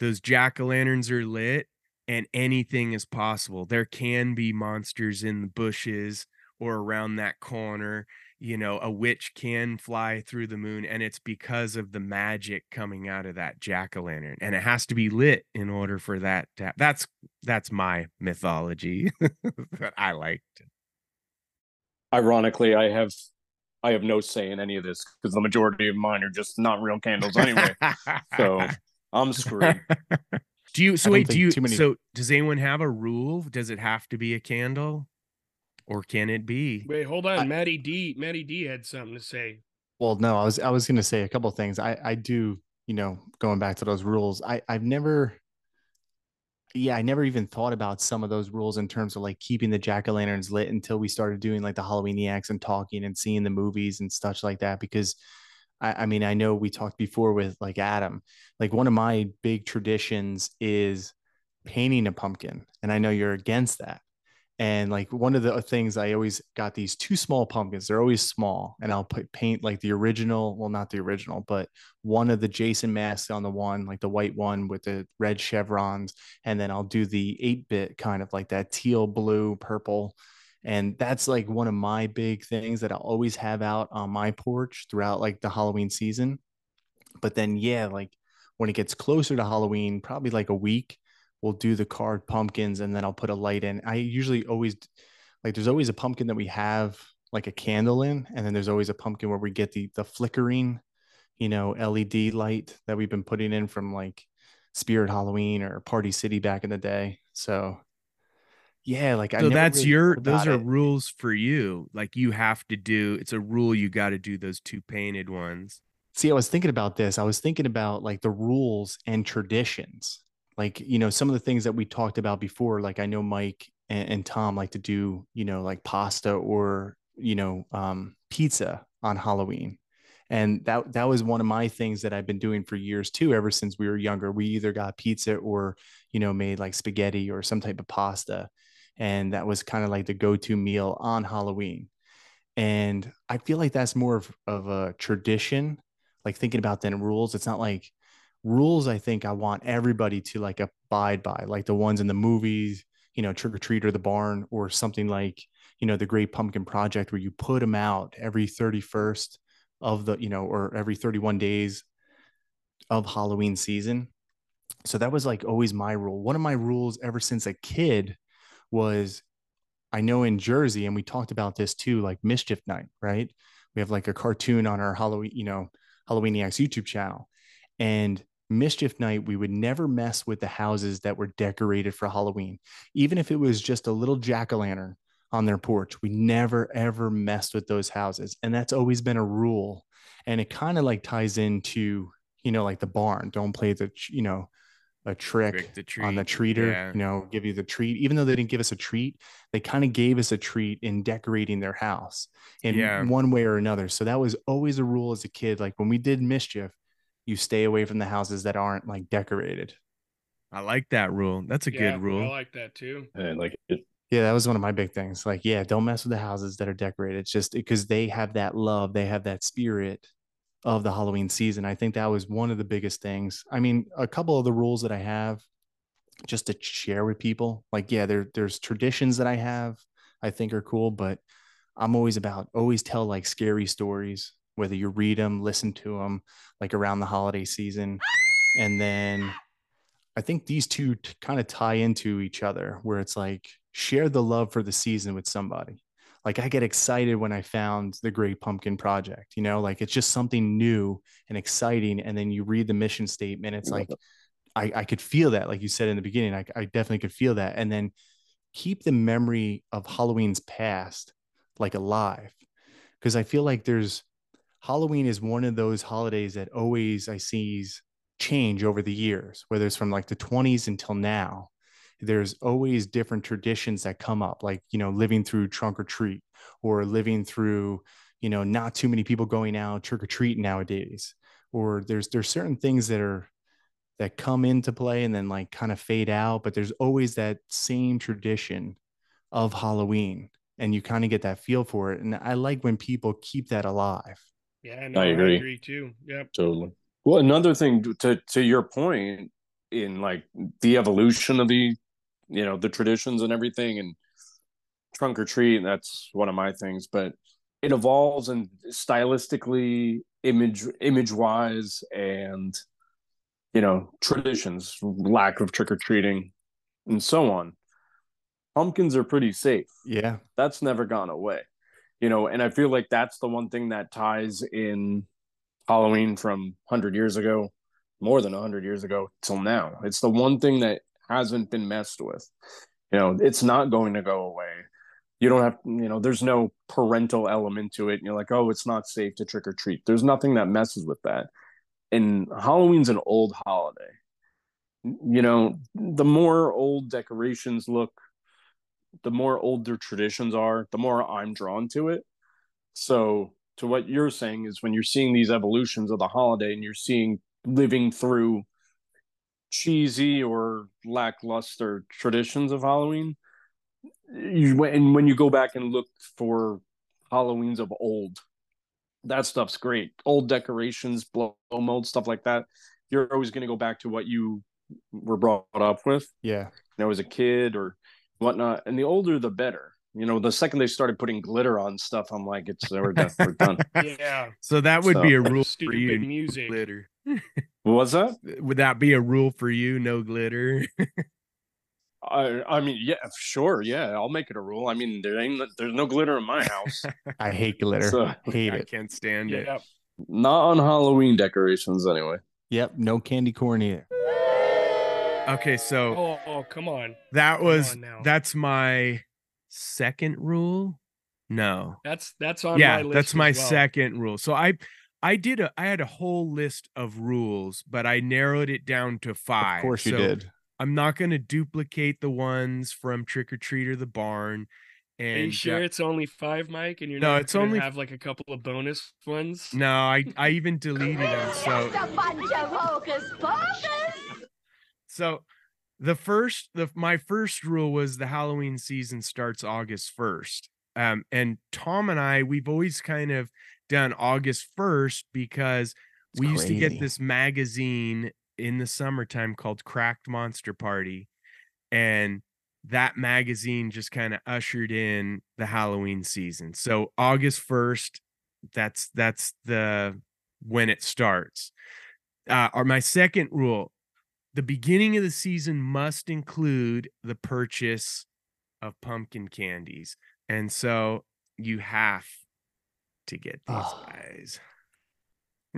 [0.00, 1.66] those jack-o'-lanterns are lit
[2.08, 3.66] and anything is possible.
[3.66, 6.26] There can be monsters in the bushes
[6.60, 8.06] or around that corner
[8.38, 12.64] you know a witch can fly through the moon and it's because of the magic
[12.70, 16.48] coming out of that jack-o'-lantern and it has to be lit in order for that
[16.56, 17.06] to hap- that's
[17.42, 19.10] that's my mythology
[19.78, 20.42] that i liked
[22.14, 23.12] Ironically, I have
[23.82, 26.58] I have no say in any of this because the majority of mine are just
[26.58, 27.74] not real candles anyway.
[28.36, 28.66] so
[29.12, 29.80] I'm screwed.
[30.72, 33.78] do you so wait do you many- so does anyone have a rule does it
[33.78, 35.06] have to be a candle
[35.86, 37.38] or can it be Wait, hold on.
[37.40, 39.60] I- Matty D Matty D had something to say.
[39.98, 41.78] Well, no, I was I was gonna say a couple things.
[41.78, 44.42] I I do, you know, going back to those rules.
[44.42, 45.32] I I've never,
[46.74, 49.70] yeah, I never even thought about some of those rules in terms of like keeping
[49.70, 53.16] the jack o' lanterns lit until we started doing like the Halloweeniacs and talking and
[53.16, 54.80] seeing the movies and stuff like that.
[54.80, 55.16] Because
[55.80, 58.22] I, I mean, I know we talked before with like Adam.
[58.60, 61.14] Like one of my big traditions is
[61.64, 64.00] painting a pumpkin, and I know you're against that.
[64.58, 67.86] And like one of the uh, things I always got these two small pumpkins.
[67.86, 70.56] They're always small, and I'll put paint like the original.
[70.56, 71.68] Well, not the original, but
[72.02, 75.38] one of the Jason masks on the one, like the white one with the red
[75.38, 76.14] chevrons,
[76.44, 80.14] and then I'll do the eight bit kind of like that teal, blue, purple.
[80.64, 84.32] And that's like one of my big things that I'll always have out on my
[84.32, 86.38] porch throughout like the Halloween season.
[87.20, 88.10] But then, yeah, like
[88.56, 90.98] when it gets closer to Halloween, probably like a week,
[91.46, 93.80] we'll do the card pumpkins and then I'll put a light in.
[93.84, 94.76] I usually always
[95.44, 97.00] like there's always a pumpkin that we have
[97.32, 100.04] like a candle in, and then there's always a pumpkin where we get the the
[100.04, 100.80] flickering,
[101.38, 104.26] you know, LED light that we've been putting in from like
[104.74, 107.20] Spirit Halloween or Party City back in the day.
[107.32, 107.78] So
[108.84, 110.64] yeah, like I so that's really your those are it.
[110.64, 114.36] rules for you like you have to do it's a rule you got to do
[114.36, 115.80] those two painted ones
[116.16, 117.18] See, I was thinking about this.
[117.18, 120.20] I was thinking about like the rules and traditions.
[120.56, 123.22] Like, you know, some of the things that we talked about before, like I know
[123.22, 128.16] Mike and, and Tom like to do, you know, like pasta or, you know, um,
[128.30, 129.78] pizza on Halloween.
[130.28, 133.32] And that that was one of my things that I've been doing for years too,
[133.32, 134.32] ever since we were younger.
[134.32, 135.76] We either got pizza or,
[136.10, 138.48] you know, made like spaghetti or some type of pasta.
[138.96, 141.88] And that was kind of like the go-to meal on Halloween.
[142.56, 145.78] And I feel like that's more of, of a tradition
[146.24, 147.90] like thinking about then rules it's not like
[148.46, 152.14] rules i think i want everybody to like abide by like the ones in the
[152.14, 155.42] movies you know trick or treat or the barn or something like
[155.80, 159.38] you know the great pumpkin project where you put them out every 31st
[159.80, 161.84] of the you know or every 31 days
[162.88, 164.08] of halloween season.
[164.84, 166.22] So that was like always my rule.
[166.22, 168.16] One of my rules ever since a kid
[168.70, 169.22] was
[169.92, 173.30] i know in jersey and we talked about this too like mischief night right?
[173.74, 175.70] We have like a cartoon on our halloween you know
[176.08, 177.28] Halloweeniacs YouTube channel.
[177.78, 182.58] And Mischief Night, we would never mess with the houses that were decorated for Halloween.
[182.94, 184.96] Even if it was just a little jack o' lantern
[185.32, 188.36] on their porch, we never ever messed with those houses.
[188.42, 189.84] And that's always been a rule.
[190.26, 192.10] And it kind of like ties into,
[192.44, 193.30] you know, like the barn.
[193.30, 194.48] Don't play the, you know,
[195.04, 196.88] a trick, the on the treater, yeah.
[196.88, 197.96] you know, give you the treat.
[197.98, 199.20] Even though they didn't give us a treat,
[199.52, 202.26] they kind of gave us a treat in decorating their house
[202.64, 203.04] in Yeah.
[203.04, 203.88] one way or another.
[203.88, 205.60] So that was always a rule as a kid.
[205.60, 206.72] Like when we did mischief,
[207.26, 209.74] you stay away from the houses that aren't like decorated.
[210.52, 213.06] i like that rule that's a Yeah, good rule I like that too.
[213.14, 215.26] And like it, Yeah, that was one of my big things.
[215.26, 217.18] Like, yeah, don't mess with the houses that are decorated.
[217.20, 220.06] It's just because they have that love, they have that spirit
[220.64, 221.64] of the Halloween season.
[221.64, 223.44] I think that was one of the biggest things.
[223.50, 225.40] I mean, a couple of the rules that I have
[226.26, 227.64] just to share with people.
[227.72, 229.78] Like, yeah, there there's traditions that I have
[230.22, 231.18] I think are cool, but
[231.76, 236.22] I'm always about always tell like scary stories whether you read them, listen to them,
[236.60, 237.98] like around the holiday season.
[238.58, 239.32] And then
[240.16, 244.08] I think these two t- kind of tie into each other, where it's like share
[244.08, 245.82] the love for the season with somebody.
[246.24, 249.92] Like I get excited when I found the Great Pumpkin Project, you know, like it's
[249.92, 252.00] just something new and exciting.
[252.00, 253.88] And then you read the mission statement, it's like
[254.56, 257.12] I, I could feel that, like you said in the beginning, I, I definitely could
[257.12, 257.54] feel that.
[257.56, 257.92] And then
[258.54, 261.12] keep the memory of Halloween's past
[261.58, 262.32] like alive.
[262.98, 264.02] Because I feel like there's
[264.66, 267.82] Halloween is one of those holidays that always I sees
[268.18, 271.50] change over the years, whether it's from like the 20s until now.
[272.00, 276.22] There's always different traditions that come up, like, you know, living through trunk or treat
[276.62, 277.82] or living through,
[278.20, 281.14] you know, not too many people going out trick or treat nowadays.
[281.52, 283.28] Or there's there's certain things that are
[284.00, 287.38] that come into play and then like kind of fade out, but there's always that
[287.48, 288.76] same tradition
[289.30, 292.00] of Halloween and you kind of get that feel for it.
[292.00, 294.20] And I like when people keep that alive.
[294.66, 295.36] Yeah, no, I I agree.
[295.36, 295.58] agree.
[295.58, 295.92] too.
[296.06, 296.32] Yep.
[296.32, 296.72] Totally.
[297.04, 299.30] Well, another thing to- to to your point
[299.70, 300.24] in like
[300.60, 301.74] the evolution of the,
[302.28, 303.94] you know, the traditions and everything, and
[304.94, 305.56] trunk or treat.
[305.58, 307.12] And that's one of my things, but
[307.62, 312.54] it evolves and stylistically, image image wise, and
[313.54, 316.32] you know, traditions, lack of trick or treating,
[316.86, 317.56] and so on.
[318.54, 320.16] Pumpkins are pretty safe Yeah.
[320.36, 321.40] that's never gone away
[322.00, 325.04] you know and i feel like that's the one thing that ties in
[325.68, 327.50] halloween from 100 years ago
[328.00, 329.78] more than 100 years ago till now.
[329.84, 332.28] It's the one thing that hasn't been messed with.
[332.92, 334.52] You know it's not going to go away.
[335.20, 337.94] You don't have you know there's no parental element to it.
[337.94, 339.82] And you're like oh it's not safe to trick or treat.
[339.86, 341.26] There's nothing that messes with that.
[341.90, 343.82] And halloween's an old holiday.
[344.84, 347.92] You know the more old decorations look
[349.02, 352.02] the more older traditions are, the more I'm drawn to it.
[352.72, 356.62] So, to what you're saying is when you're seeing these evolutions of the holiday and
[356.62, 358.42] you're seeing living through
[359.50, 363.16] cheesy or lackluster traditions of Halloween,
[364.12, 365.86] you and when you go back and look
[366.18, 366.60] for
[367.12, 368.18] Halloweens of old,
[369.04, 369.92] that stuff's great.
[370.04, 372.44] Old decorations, blow mold, stuff like that.
[372.90, 374.42] You're always going to go back to what you
[374.92, 376.48] were brought up with Yeah.
[376.76, 377.76] you know, as a kid or
[378.18, 378.62] whatnot.
[378.66, 379.72] And the older, the better.
[379.94, 383.10] You know, the second they started putting glitter on stuff, I'm like, it's we're done.
[383.18, 383.56] We're done.
[383.98, 384.28] Yeah.
[384.40, 385.98] So that would be a So- rule for Stupid you.
[385.98, 386.48] no music.
[386.50, 386.88] Glitter.
[387.62, 388.14] What was that?
[388.22, 389.80] Would that be a rule for you?
[389.80, 390.64] No glitter.
[392.08, 394.68] I I mean, yeah, sure, yeah, I'll make it a rule.
[394.68, 396.84] I mean, there ain't there's no glitter in my house.
[397.18, 397.88] I hate glitter.
[397.90, 398.70] So- hate I it.
[398.70, 399.46] can't stand it.
[399.46, 399.62] Yep.
[400.08, 402.18] Not on Halloween decorations, anyway.
[402.50, 402.74] Yep.
[402.76, 403.86] No candy corn either.
[405.28, 406.94] Okay, so Oh, oh, come on.
[407.12, 408.00] that was on now.
[408.04, 409.02] that's my
[409.48, 410.78] second rule.
[411.28, 411.76] No.
[411.84, 412.94] That's that's on yeah my list.
[412.94, 413.48] that's my as well.
[413.48, 414.52] second rule so i
[415.02, 419.00] i did a i had a whole list of rules but i narrowed it down
[419.00, 420.30] to five Of course you So did.
[420.60, 424.46] i'm not going to duplicate the ones from trick or treat or the barn
[425.00, 426.80] Are and you sure uh, it's only five, Mike?
[426.80, 429.50] And you're No, not it's gonna only- have like a couple of bonus ones.
[429.52, 434.28] no i i even deleted them so a bunch of hocus pocus.
[434.96, 435.24] So
[435.80, 441.38] the first the my first rule was the halloween season starts august 1st um and
[441.52, 443.30] tom and i we've always kind of
[443.68, 445.74] done august 1st because
[446.12, 451.08] It's we used to get this magazine in the summertime called cracked monster party
[451.72, 452.22] and
[452.64, 456.54] that magazine just kind of ushered in the halloween season.
[456.54, 458.00] So august 1st
[458.54, 460.00] that's that's the
[460.46, 461.52] when it starts.
[462.28, 463.72] Uh or my second rule
[464.36, 468.04] the beginning of the season must include the purchase
[468.62, 469.96] of pumpkin candies
[470.28, 471.04] and so
[471.38, 472.04] you have
[473.06, 474.40] to get these Oh, guys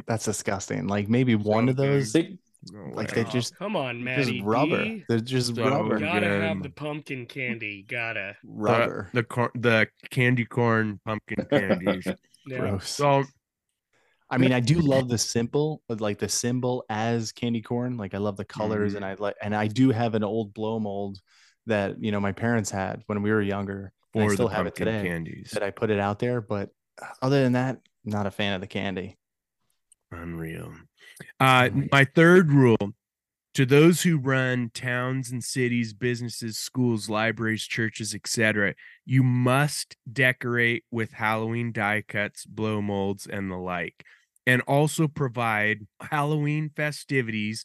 [0.06, 0.86] That's disgusting.
[0.86, 2.38] Like maybe one So of those, They,
[2.72, 4.22] No like they just Come on, man.
[4.22, 4.82] just rubber.
[4.84, 5.04] D.
[5.08, 5.98] They're just So rubber.
[5.98, 7.84] Gotta have the pumpkin candy.
[7.88, 8.36] Gotta.
[8.44, 9.08] Rubber.
[9.12, 12.06] the cor- the candy corn pumpkin candies
[12.46, 12.58] Yeah.
[12.60, 12.88] Gross.
[12.88, 13.24] so
[14.30, 17.96] I mean, I do love the simple, like the symbol as candy corn.
[17.96, 20.78] Like I love the colors, and I like, and I do have an old blow
[20.78, 21.18] mold
[21.66, 23.92] that you know my parents had when we were younger.
[24.14, 25.02] and I or still have it today.
[25.02, 26.70] candies That I put it out there, but
[27.22, 29.16] other than that, not a fan of the candy.
[30.10, 30.72] Unreal.
[31.40, 32.94] Uh, my third rule
[33.54, 40.84] to those who run towns and cities, businesses, schools, libraries, churches, etc., you must decorate
[40.90, 44.04] with Halloween die cuts, blow molds, and the like,
[44.48, 47.64] and also provide Halloween festivities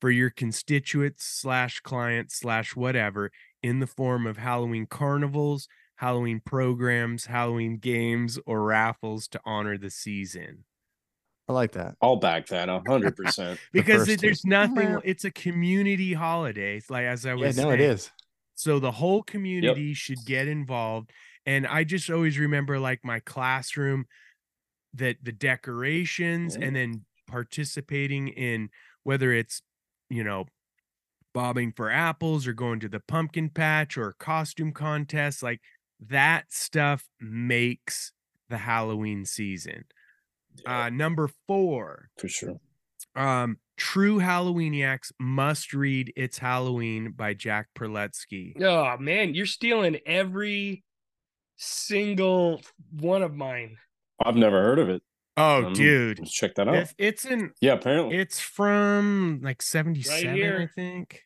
[0.00, 3.30] for your constituents slash clients slash whatever
[3.62, 9.90] in the form of Halloween carnivals, Halloween programs, Halloween games, or raffles to honor the
[9.90, 10.64] season.
[11.48, 11.96] I like that.
[12.00, 13.60] I'll back that a hundred percent.
[13.72, 16.78] Because first it, there's nothing, Well- it's a community holiday.
[16.78, 17.90] It's like, as I Yeah, was no, it saying.
[17.90, 18.10] is.
[18.56, 21.12] So the whole community should get involved.
[21.46, 24.06] And I just always remember like my classroom
[24.94, 26.66] that the decorations Yeah.
[26.66, 28.68] and then participating in
[29.02, 29.60] whether it's,
[30.08, 30.46] you know,
[31.32, 35.60] bobbing for apples or going to the pumpkin patch or costume contests, like
[36.00, 38.12] that stuff makes
[38.48, 39.84] the Halloween season.
[40.64, 42.60] Uh number 4, for sure.
[43.16, 48.52] um True Halloweeniacs must read It's Halloween by Jack Prelutsky.
[48.62, 50.84] Oh man, you're stealing every
[51.56, 52.60] single
[52.92, 53.76] one of mine.
[54.22, 55.02] I've never heard of it.
[55.36, 56.20] Oh, Um, dude.
[56.20, 56.74] Let's check that out.
[56.76, 58.16] It's, it's in yeah, apparently.
[58.16, 61.22] it's from like 77, I think.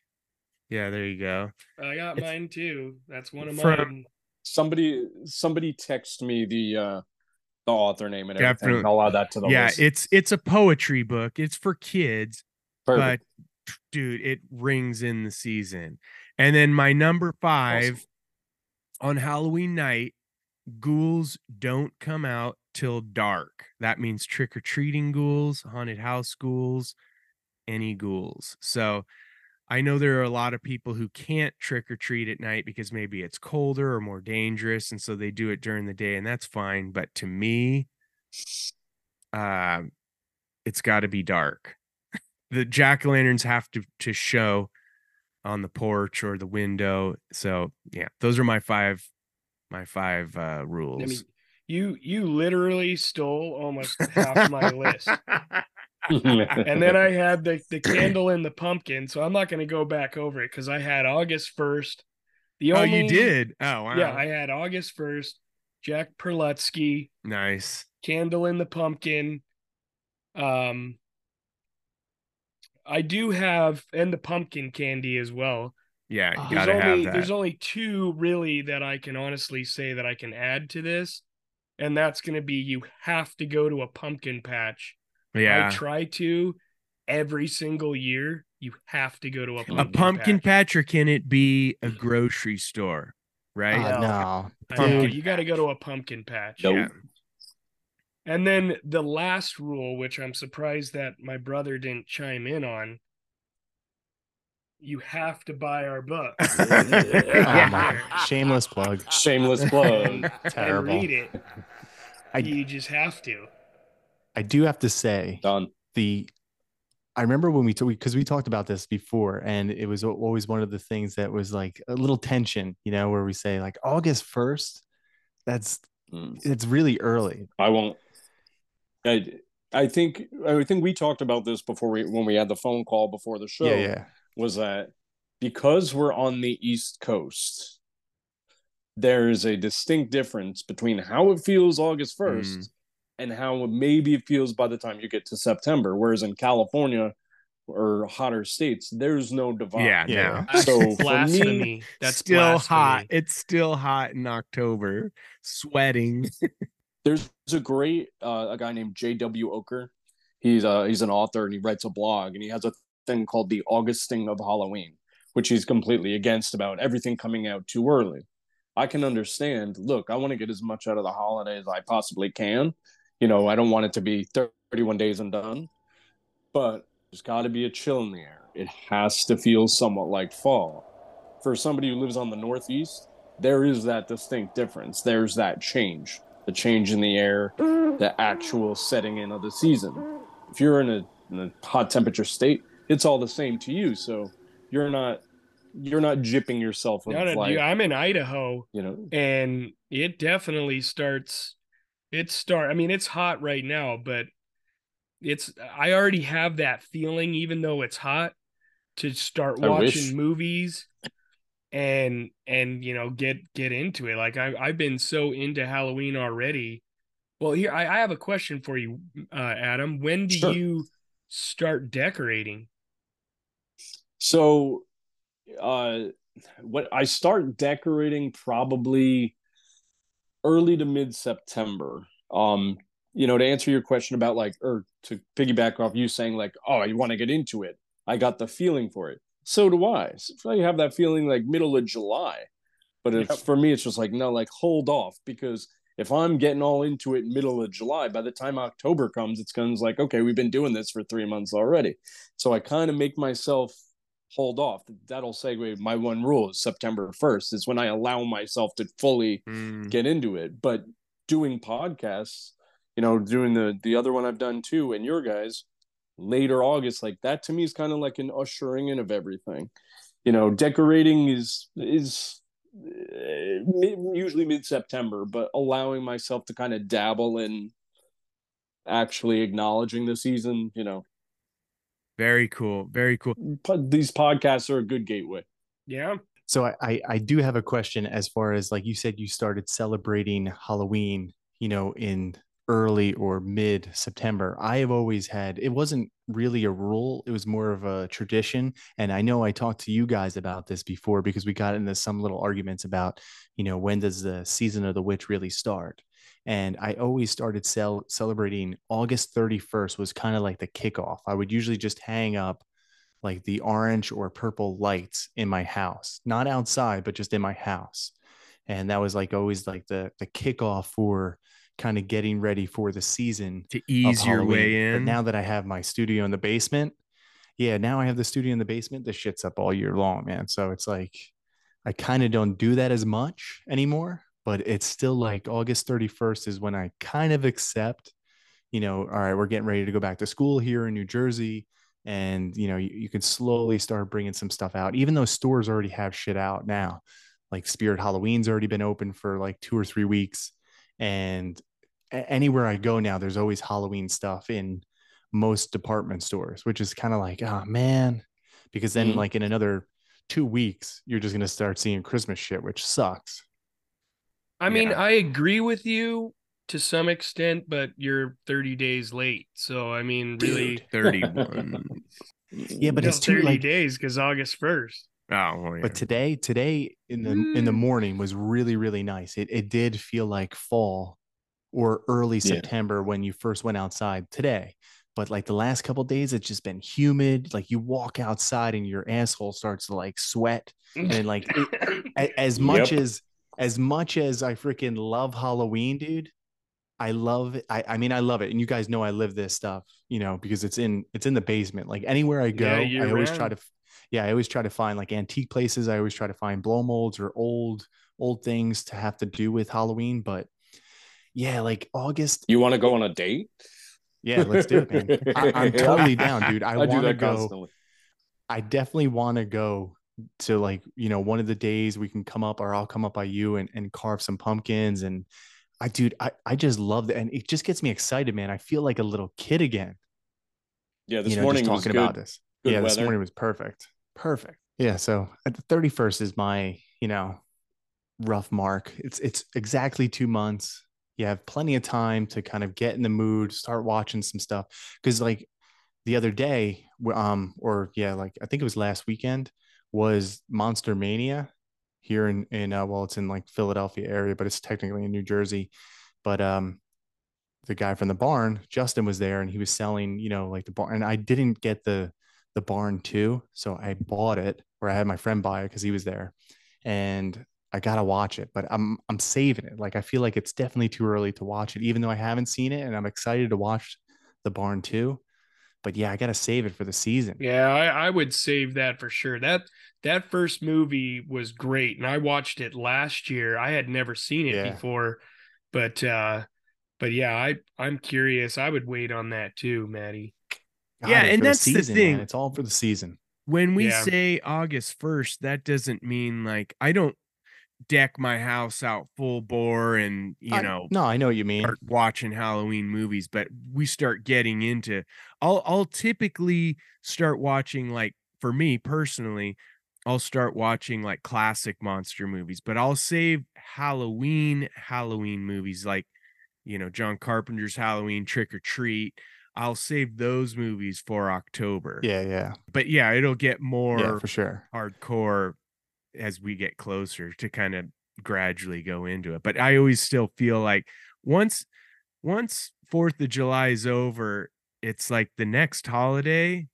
[0.69, 1.51] Yeah, there you go.
[1.81, 2.97] I got It's- mine too.
[3.07, 4.05] That's one of From- mine.
[4.43, 7.01] somebody somebody text me the uh
[7.67, 8.69] the author name and everything.
[8.69, 8.85] Definitely.
[8.89, 9.79] I'll add that to the yeah, list.
[9.79, 11.37] it's it's a poetry book.
[11.37, 12.43] It's for kids,
[12.87, 13.23] Perfect.
[13.67, 15.99] but dude, it rings in the season.
[16.39, 18.05] And then my number 5
[19.01, 20.13] on Halloween night,
[20.69, 23.65] ghouls don't come out till dark.
[23.79, 26.95] That means trick or treating ghouls, haunted house ghouls,
[27.67, 28.57] any ghouls.
[28.61, 29.05] So
[29.69, 32.65] I know there are a lot of people who can't trick or treat at night
[32.65, 34.91] because maybe it's colder or more dangerous.
[34.91, 36.91] And so they do it during the day, and that's fine.
[36.91, 37.87] But to me,
[39.33, 39.91] um,
[40.65, 41.75] it's got to be dark.
[42.51, 44.69] the jack o' lanterns have to to show
[45.45, 47.15] on the porch or the window.
[47.31, 49.07] So yeah, those are my five
[49.69, 51.03] my five uh rules.
[51.03, 51.19] I mean,
[51.67, 55.09] you you literally stole almost half my list.
[56.09, 59.65] And then I had the the candle and the pumpkin, so I'm not going to
[59.67, 62.03] go back over it because I had August first.
[62.59, 63.53] The only, oh, you did?
[63.61, 63.95] Oh wow.
[63.95, 65.39] yeah, I had August first.
[65.83, 67.85] Jack Prelutsky, nice.
[68.01, 69.41] candle in the pumpkin.
[70.35, 70.97] Um,
[72.85, 75.73] I do have and the pumpkin candy as well.
[76.09, 80.07] Yeah, you gotta only have there's only two really that I can honestly say that
[80.07, 81.21] I can add to this,
[81.77, 84.95] and that's going to be you have to go to a pumpkin patch.
[85.35, 86.55] Yeah, I try to
[87.07, 88.45] every single year.
[88.59, 90.43] You have to go to a pumpkin, A pumpkin patch.
[90.43, 91.97] patch, or can it be a mm.
[91.97, 93.13] grocery store?
[93.55, 93.77] Right?
[93.77, 94.51] Oh, no.
[94.77, 94.87] no.
[94.87, 96.63] Know, you got to go to a pumpkin patch.
[96.63, 96.75] Nope.
[96.75, 96.87] Yeah.
[98.25, 102.99] And then the last rule, which I'm surprised that my brother didn't chime in on,
[104.79, 109.03] you have to buy our book Oh, Shameless plug.
[109.11, 109.91] Shameless plug.
[109.91, 110.29] Terrible.
[110.43, 110.93] and Terrible.
[110.93, 111.29] read it.
[112.33, 113.47] I- you just have to.
[114.35, 115.67] I do have to say Done.
[115.95, 116.29] the
[117.15, 120.47] I remember when we talked because we talked about this before, and it was always
[120.47, 123.59] one of the things that was like a little tension, you know, where we say
[123.59, 124.83] like August first.
[125.45, 125.79] That's
[126.13, 126.39] Mm.
[126.43, 127.47] it's really early.
[127.59, 127.95] I won't.
[129.05, 129.27] I
[129.71, 132.83] I think I think we talked about this before we when we had the phone
[132.85, 133.65] call before the show.
[133.65, 134.05] Yeah, yeah.
[134.39, 134.89] Was that
[135.41, 137.79] because we're on the East Coast,
[138.97, 142.69] there is a distinct difference between how it feels August first Mm.
[143.19, 145.95] and how maybe it feels by the time you get to September.
[145.95, 147.13] Whereas in California
[147.67, 149.85] or hotter states, there's no divide.
[149.85, 150.45] Yeah, Yeah.
[150.53, 150.59] no.
[150.69, 151.83] So for me, blasphemy.
[152.01, 152.77] That's still blasphemy.
[152.79, 153.05] hot.
[153.09, 155.11] It's still hot in October.
[155.41, 156.29] Sweating.
[157.05, 159.49] there's a great uh, a guy named J.W.
[159.51, 159.87] Ocker.
[160.39, 162.71] He's uh he's an author and he writes a blog and he has a
[163.09, 164.93] thing called the Augusting of Halloween,
[165.33, 168.21] which he's completely against about everything coming out too early.
[168.75, 169.77] I can understand.
[169.77, 172.73] Look, I want to get as much out of the holiday as I possibly can.
[173.19, 174.27] You know, I don't want it to be
[174.71, 175.67] 31 days and done,
[176.53, 178.43] but there's got to be a chill in the air.
[178.53, 180.85] It has to feel somewhat like fall.
[181.43, 185.01] For somebody who lives on the Northeast, there is that distinct difference.
[185.01, 190.21] There's that change, the change in the air, the actual setting in of the season.
[190.51, 193.95] If you're in a, in a hot temperature state, it's all the same to you.
[193.95, 194.31] So
[194.71, 195.21] you're not
[195.73, 199.71] you're not jipping yourself with No, no, like dude, I'm in Idaho, you know and
[199.89, 201.55] it definitely starts.
[202.11, 202.71] It start.
[202.71, 204.25] I mean, it's hot right now, but
[205.21, 205.53] it's.
[205.77, 208.33] I already have that feeling, even though it's hot,
[208.97, 210.87] to start watching movies,
[211.71, 214.15] and and you know get get into it.
[214.15, 216.81] Like I I've been so into Halloween already.
[217.39, 218.99] Well, here I, I have a question for you,
[219.31, 219.99] uh, Adam.
[219.99, 220.51] When do Sure.
[220.51, 220.85] you
[221.27, 222.67] start decorating?
[224.19, 224.83] So,
[225.59, 225.99] uh,
[226.61, 229.35] what I start decorating probably
[230.43, 232.07] early to mid September.
[232.31, 232.77] Um,
[233.13, 236.53] you know, to answer your question about like, or to piggyback off you saying like,
[236.67, 237.77] oh, you want to get into it.
[238.07, 239.19] I got the feeling for it.
[239.43, 240.13] So do I.
[240.17, 242.37] So you have that feeling like middle of July.
[243.03, 243.39] But it's Yep.
[243.39, 247.15] for me, it's just like no, like hold off because if I'm getting all into
[247.15, 250.35] it middle of July, by the time October comes, it's kind of like okay, we've
[250.35, 251.95] been doing this for three months already.
[252.35, 253.73] So I kind of make myself
[254.35, 254.83] hold off.
[255.07, 255.77] That'll segue.
[255.79, 260.05] My one rule is September first is when I allow myself to fully Mm, get
[260.05, 260.61] into it.
[260.61, 260.83] But
[261.27, 262.51] doing podcasts,
[262.95, 265.63] you know, doing the the other one I've done too, and your guys
[266.17, 269.69] later August, like that to me is kind of like an ushering in of everything.
[270.25, 272.41] You know, decorating is is
[272.75, 273.63] uh,
[274.13, 277.71] usually mid September, but allowing myself to kind of dabble in
[278.87, 280.71] actually acknowledging the season.
[280.75, 281.05] You know,
[282.19, 282.85] very cool.
[282.91, 283.33] Very cool.
[283.87, 285.45] these podcasts are a good gateway.
[285.87, 286.17] Yeah.
[286.47, 289.27] So I, I I do have a question as far as like you said you
[289.27, 292.35] started celebrating Halloween, you know, in
[292.67, 294.57] early or mid September.
[294.59, 298.73] I have always had it wasn't really a rule, it was more of a tradition.
[298.97, 301.95] And I know I talked to you guys about this before because we got into
[301.95, 303.21] some little arguments about,
[303.55, 306.01] you know, when does the season of the witch really start?
[306.49, 311.19] And I always started cel- celebrating August 31st was kind of like the kickoff.
[311.27, 312.63] I would usually just hang up
[313.21, 317.53] like the orange or purple lights in my house, not outside, but just in my
[317.53, 318.13] house.
[318.65, 321.37] And that was like always like the the kickoff for
[321.77, 323.65] kind of getting ready for the season.
[323.69, 325.05] To ease your way But in.
[325.05, 326.93] now that I have my studio in the basement,
[327.59, 329.05] yeah, now I have the studio in the basement.
[329.05, 330.47] The shit's up all year long, man.
[330.47, 331.15] So it's like
[331.85, 336.47] I kind of don't do that as much anymore, but it's still like August 31st
[336.47, 338.11] is when I kind of accept,
[338.71, 341.05] you know, all right, we're getting ready to go back to school here in New
[341.05, 341.67] Jersey.
[342.03, 345.69] And, you know, you, you can slowly start bringing some stuff out, even though stores
[345.69, 347.01] already have shit out now.
[347.51, 350.51] Like Spirit Halloween's already been open for like two or three weeks.
[350.97, 351.61] And
[352.11, 354.81] anywhere I go now, there's always Halloween stuff in
[355.31, 358.23] most department stores, which is kind of like, oh man,
[358.73, 359.15] because then Mhm.
[359.15, 359.85] like in another
[360.27, 363.43] two weeks, you're just gonna start seeing Christmas shit, which sucks.
[364.59, 364.99] I mean, Yeah.
[364.99, 366.33] I agree with you
[366.69, 369.47] to some extent, but you're 30 days late.
[369.53, 372.01] So I mean, really, 31.
[372.51, 375.03] Yeah, but no, it's too 30 like days because August 1st.
[375.31, 375.81] Oh, well, yeah.
[375.83, 377.75] But today, today in the in the mm.
[377.75, 379.37] morning was really really nice.
[379.37, 381.19] It it did feel like fall
[381.71, 382.55] or early Yeah.
[382.55, 384.73] September when you first went outside today.
[385.15, 387.53] But like the last couple days, it's just been humid.
[387.53, 390.73] Like you walk outside and your asshole starts to like sweat.
[390.95, 391.45] And like
[392.17, 393.01] A- as much Yep.
[393.01, 393.21] as
[393.59, 396.31] as much as I freaking love Halloween, dude,
[396.97, 397.65] I love it.
[397.69, 398.49] I, I mean, I love it.
[398.49, 401.33] And you guys know I live this stuff, you know, because it's in it's in
[401.33, 401.87] the basement.
[401.87, 403.57] Like anywhere I go, Yeah, I always try to
[404.11, 405.87] yeah, I always try to find like antique places.
[405.87, 407.85] I always try to find blow molds or old
[408.17, 410.21] old things to have to do with Halloween.
[410.21, 410.47] But
[411.33, 412.45] yeah, like August.
[412.47, 413.49] You want to go on a date?
[414.23, 415.19] Yeah, let's do it, man.
[415.35, 416.63] I, I'm totally down, dude.
[416.63, 417.35] I, I, want do to that go.
[417.35, 417.69] constantly.
[418.49, 419.95] I definitely want to go
[420.39, 423.05] to like, you know, one of the days we can come up or I'll come
[423.05, 425.03] up by you and, and carve some pumpkins.
[425.03, 425.25] And
[425.81, 427.17] I, dude, I, I just love that.
[427.17, 428.49] And it just gets me excited, man.
[428.49, 429.95] I feel like a little kid again.
[431.07, 432.03] Yeah, this you know, morning just was talking good.
[432.03, 432.39] about this.
[432.63, 433.87] yeah, this morning was perfect.
[434.15, 434.57] Perfect.
[434.77, 434.97] Yeah.
[434.97, 437.39] So at the 31st is my, you know,
[438.19, 438.93] rough mark.
[438.97, 440.85] It's it's exactly two months.
[441.17, 444.39] You have plenty of time to kind of get in the mood, start watching some
[444.39, 444.67] stuff.
[445.03, 445.47] Cause like
[446.05, 449.51] the other day, um, or yeah, like I think it was last weekend,
[449.91, 451.49] was Monster Mania
[452.01, 455.23] here in in uh, well, it's in like Philadelphia area, but it's technically in New
[455.23, 455.71] Jersey.
[456.23, 456.79] But um
[457.67, 460.65] the guy from the barn, Justin was there and he was selling, you know, like
[460.65, 460.95] the barn.
[460.95, 462.11] And I didn't get the
[462.55, 463.43] the barn too.
[463.53, 466.33] So I bought it or I had my friend buy it because he was there.
[466.83, 469.79] And I gotta watch it, but I'm I'm saving it.
[469.79, 472.47] Like I feel like it's definitely too early to watch it, even though I haven't
[472.47, 473.97] seen it and I'm excited to watch
[474.43, 475.19] the barn too.
[475.83, 477.39] But yeah, I gotta save it for the season.
[477.39, 479.39] Yeah, I, I would save that for sure.
[479.39, 479.61] That
[480.03, 483.57] that first movie was great, and I watched it last year.
[483.57, 484.61] I had never seen it Yeah.
[484.61, 485.19] before,
[485.71, 486.45] but uh
[486.99, 488.57] but yeah, I I'm curious.
[488.57, 490.33] I would wait on that too, Maddie.
[491.01, 492.13] Got Yeah, it and that's the season, thing.
[492.13, 492.19] man.
[492.19, 493.17] It's all for the season.
[493.45, 493.91] when we Yeah.
[493.91, 497.15] say August 1st, that doesn't mean like I don't
[497.87, 501.45] deck my house out full bore and, you I- know, no, I know what you
[501.45, 501.63] mean.
[501.63, 505.03] start watching Halloween movies, but we start getting into
[505.41, 509.55] I'll I'll typically start watching like for me personally,
[510.05, 516.05] I'll start watching like classic monster movies, but I'll save Halloween Halloween movies like
[516.65, 519.17] you know John Carpenter's Halloween Trick 'r Treat.
[519.55, 521.99] I'll save those movies for October.
[522.03, 524.63] Yeah, yeah, But yeah, it'll get more yeah, for sure.
[524.73, 525.53] hardcore
[526.17, 527.85] as we get closer to kind of
[528.23, 529.43] gradually go into it.
[529.43, 530.85] But I always still feel like
[531.23, 531.65] once
[532.23, 534.49] once 4th of July is over,
[534.81, 536.67] it's like the next holiday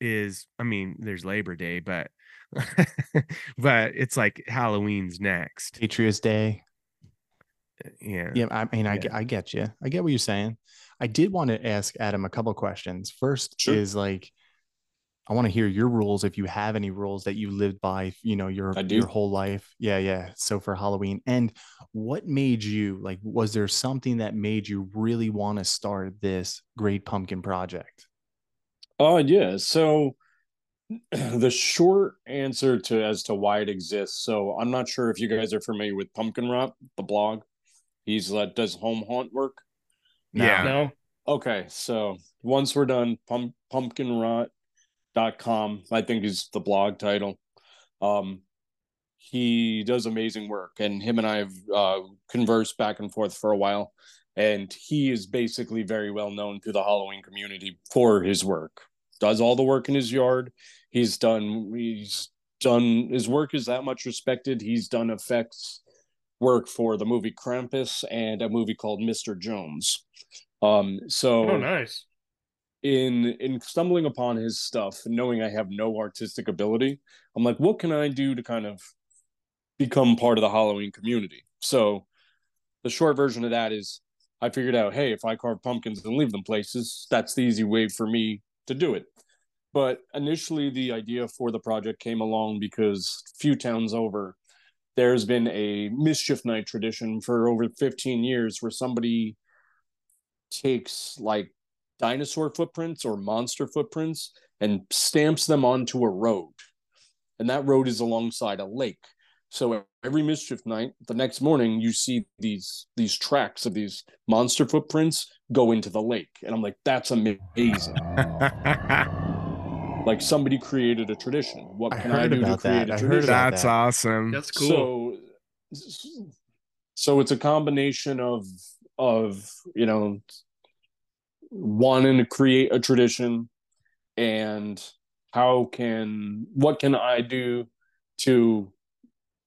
[0.00, 2.08] is I mean, there's Labor Day, but
[3.58, 5.78] but it's like Halloween's next.
[5.80, 6.62] Patriots Day.
[7.84, 8.30] Uh, yeah.
[8.34, 9.00] Yeah, I mean, I, Yeah.
[9.00, 9.66] get- I get you.
[9.82, 10.56] I get what you're saying.
[11.00, 13.10] I did want to ask Adam a couple questions.
[13.10, 13.74] First Sure.
[13.74, 14.30] is like,
[15.30, 18.12] I want to hear your rules if you have any rules that you lived by,
[18.20, 19.72] you know, your your whole life.
[19.78, 20.30] Yeah, yeah.
[20.34, 21.52] So for Halloween, and
[21.92, 23.20] what made you like?
[23.22, 28.08] Was there something that made you really want to start this Great Pumpkin Project?
[28.98, 29.56] Oh yeah.
[29.56, 30.16] So
[31.12, 34.24] the short answer to as to why it exists.
[34.24, 37.42] So I'm not sure if you guys are familiar with Pumpkin Rot, the blog.
[38.04, 39.58] He's uh, does home haunt work.
[40.32, 40.64] Yeah.
[40.64, 40.90] No.
[41.28, 43.54] Okay, so once we're done, pump,
[45.20, 47.38] pumpkinrot.com, I think is the blog title.
[48.00, 48.40] Um,
[49.18, 52.00] he does amazing work, and him and I have uh,
[52.30, 53.92] conversed back and forth for a while.
[54.36, 58.80] And he is basically very well known to the Halloween community for his work.
[59.20, 60.52] Does all the work in his yard.
[60.90, 61.72] He's done.
[61.76, 63.08] He's done.
[63.10, 64.62] His work is that much respected.
[64.62, 65.82] He's done effects
[66.40, 69.38] work for the movie Krampus and a movie called Mr.
[69.38, 70.06] Jones.
[70.62, 72.06] Um, so Oh, nice.
[72.82, 77.00] In in stumbling upon his stuff knowing I have no artistic ability,
[77.36, 78.80] I'm like, what can I do to kind of
[79.78, 81.44] become part of the Halloween community?
[81.60, 82.06] So
[82.82, 84.00] the short version of that is
[84.40, 87.64] I figured out, hey, if I carve pumpkins and leave them places, that's the easy
[87.64, 89.04] way for me to do it.
[89.72, 94.36] But initially the idea for the project came along because a few towns over,
[94.96, 99.36] there's been a mischief night tradition for over 15 years where somebody
[100.50, 101.52] takes like
[102.00, 106.52] dinosaur footprints or monster footprints and stamps them onto a road.
[107.38, 109.04] And that road is alongside a lake.
[109.50, 114.66] So every mischief night, the next morning, you see these these tracks of these monster
[114.66, 117.96] footprints go into the lake, and I'm like, that's amazing.
[120.06, 121.60] Like somebody created a tradition.
[121.76, 122.90] What can I, heard do to create that.
[122.90, 123.30] a I tradition?
[123.30, 123.68] about That's that.
[123.68, 124.30] awesome.
[124.30, 125.18] That's cool.
[125.72, 125.80] So,
[126.94, 128.46] so it's a combination of
[128.98, 130.20] of you know
[131.50, 133.48] wanting to create a tradition
[134.16, 134.82] and
[135.32, 137.66] how can what can I do
[138.18, 138.72] to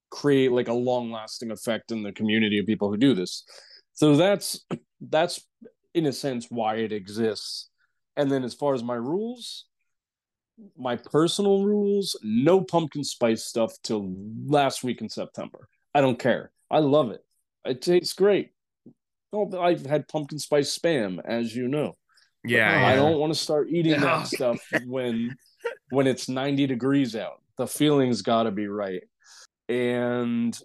[0.09, 3.43] create like a long lasting effect in the community of people who do this.
[3.93, 4.63] So that's
[5.01, 5.41] that's
[5.93, 7.69] in a sense why it exists.
[8.15, 9.65] And then as far as my rules,
[10.77, 14.13] my personal rules, no pumpkin spice stuff till
[14.45, 15.67] last week in September.
[15.95, 16.51] I don't care.
[16.69, 17.23] I love it.
[17.65, 18.51] It tastes great.
[19.33, 21.93] Oh, I've had pumpkin spice spam, as you know.
[22.45, 22.95] yeah, I yeah.
[22.97, 25.35] don't want to start eating that stuff when
[25.89, 27.41] when it's 90 degrees out.
[27.57, 29.03] The feeling's got to be right.
[29.69, 30.57] And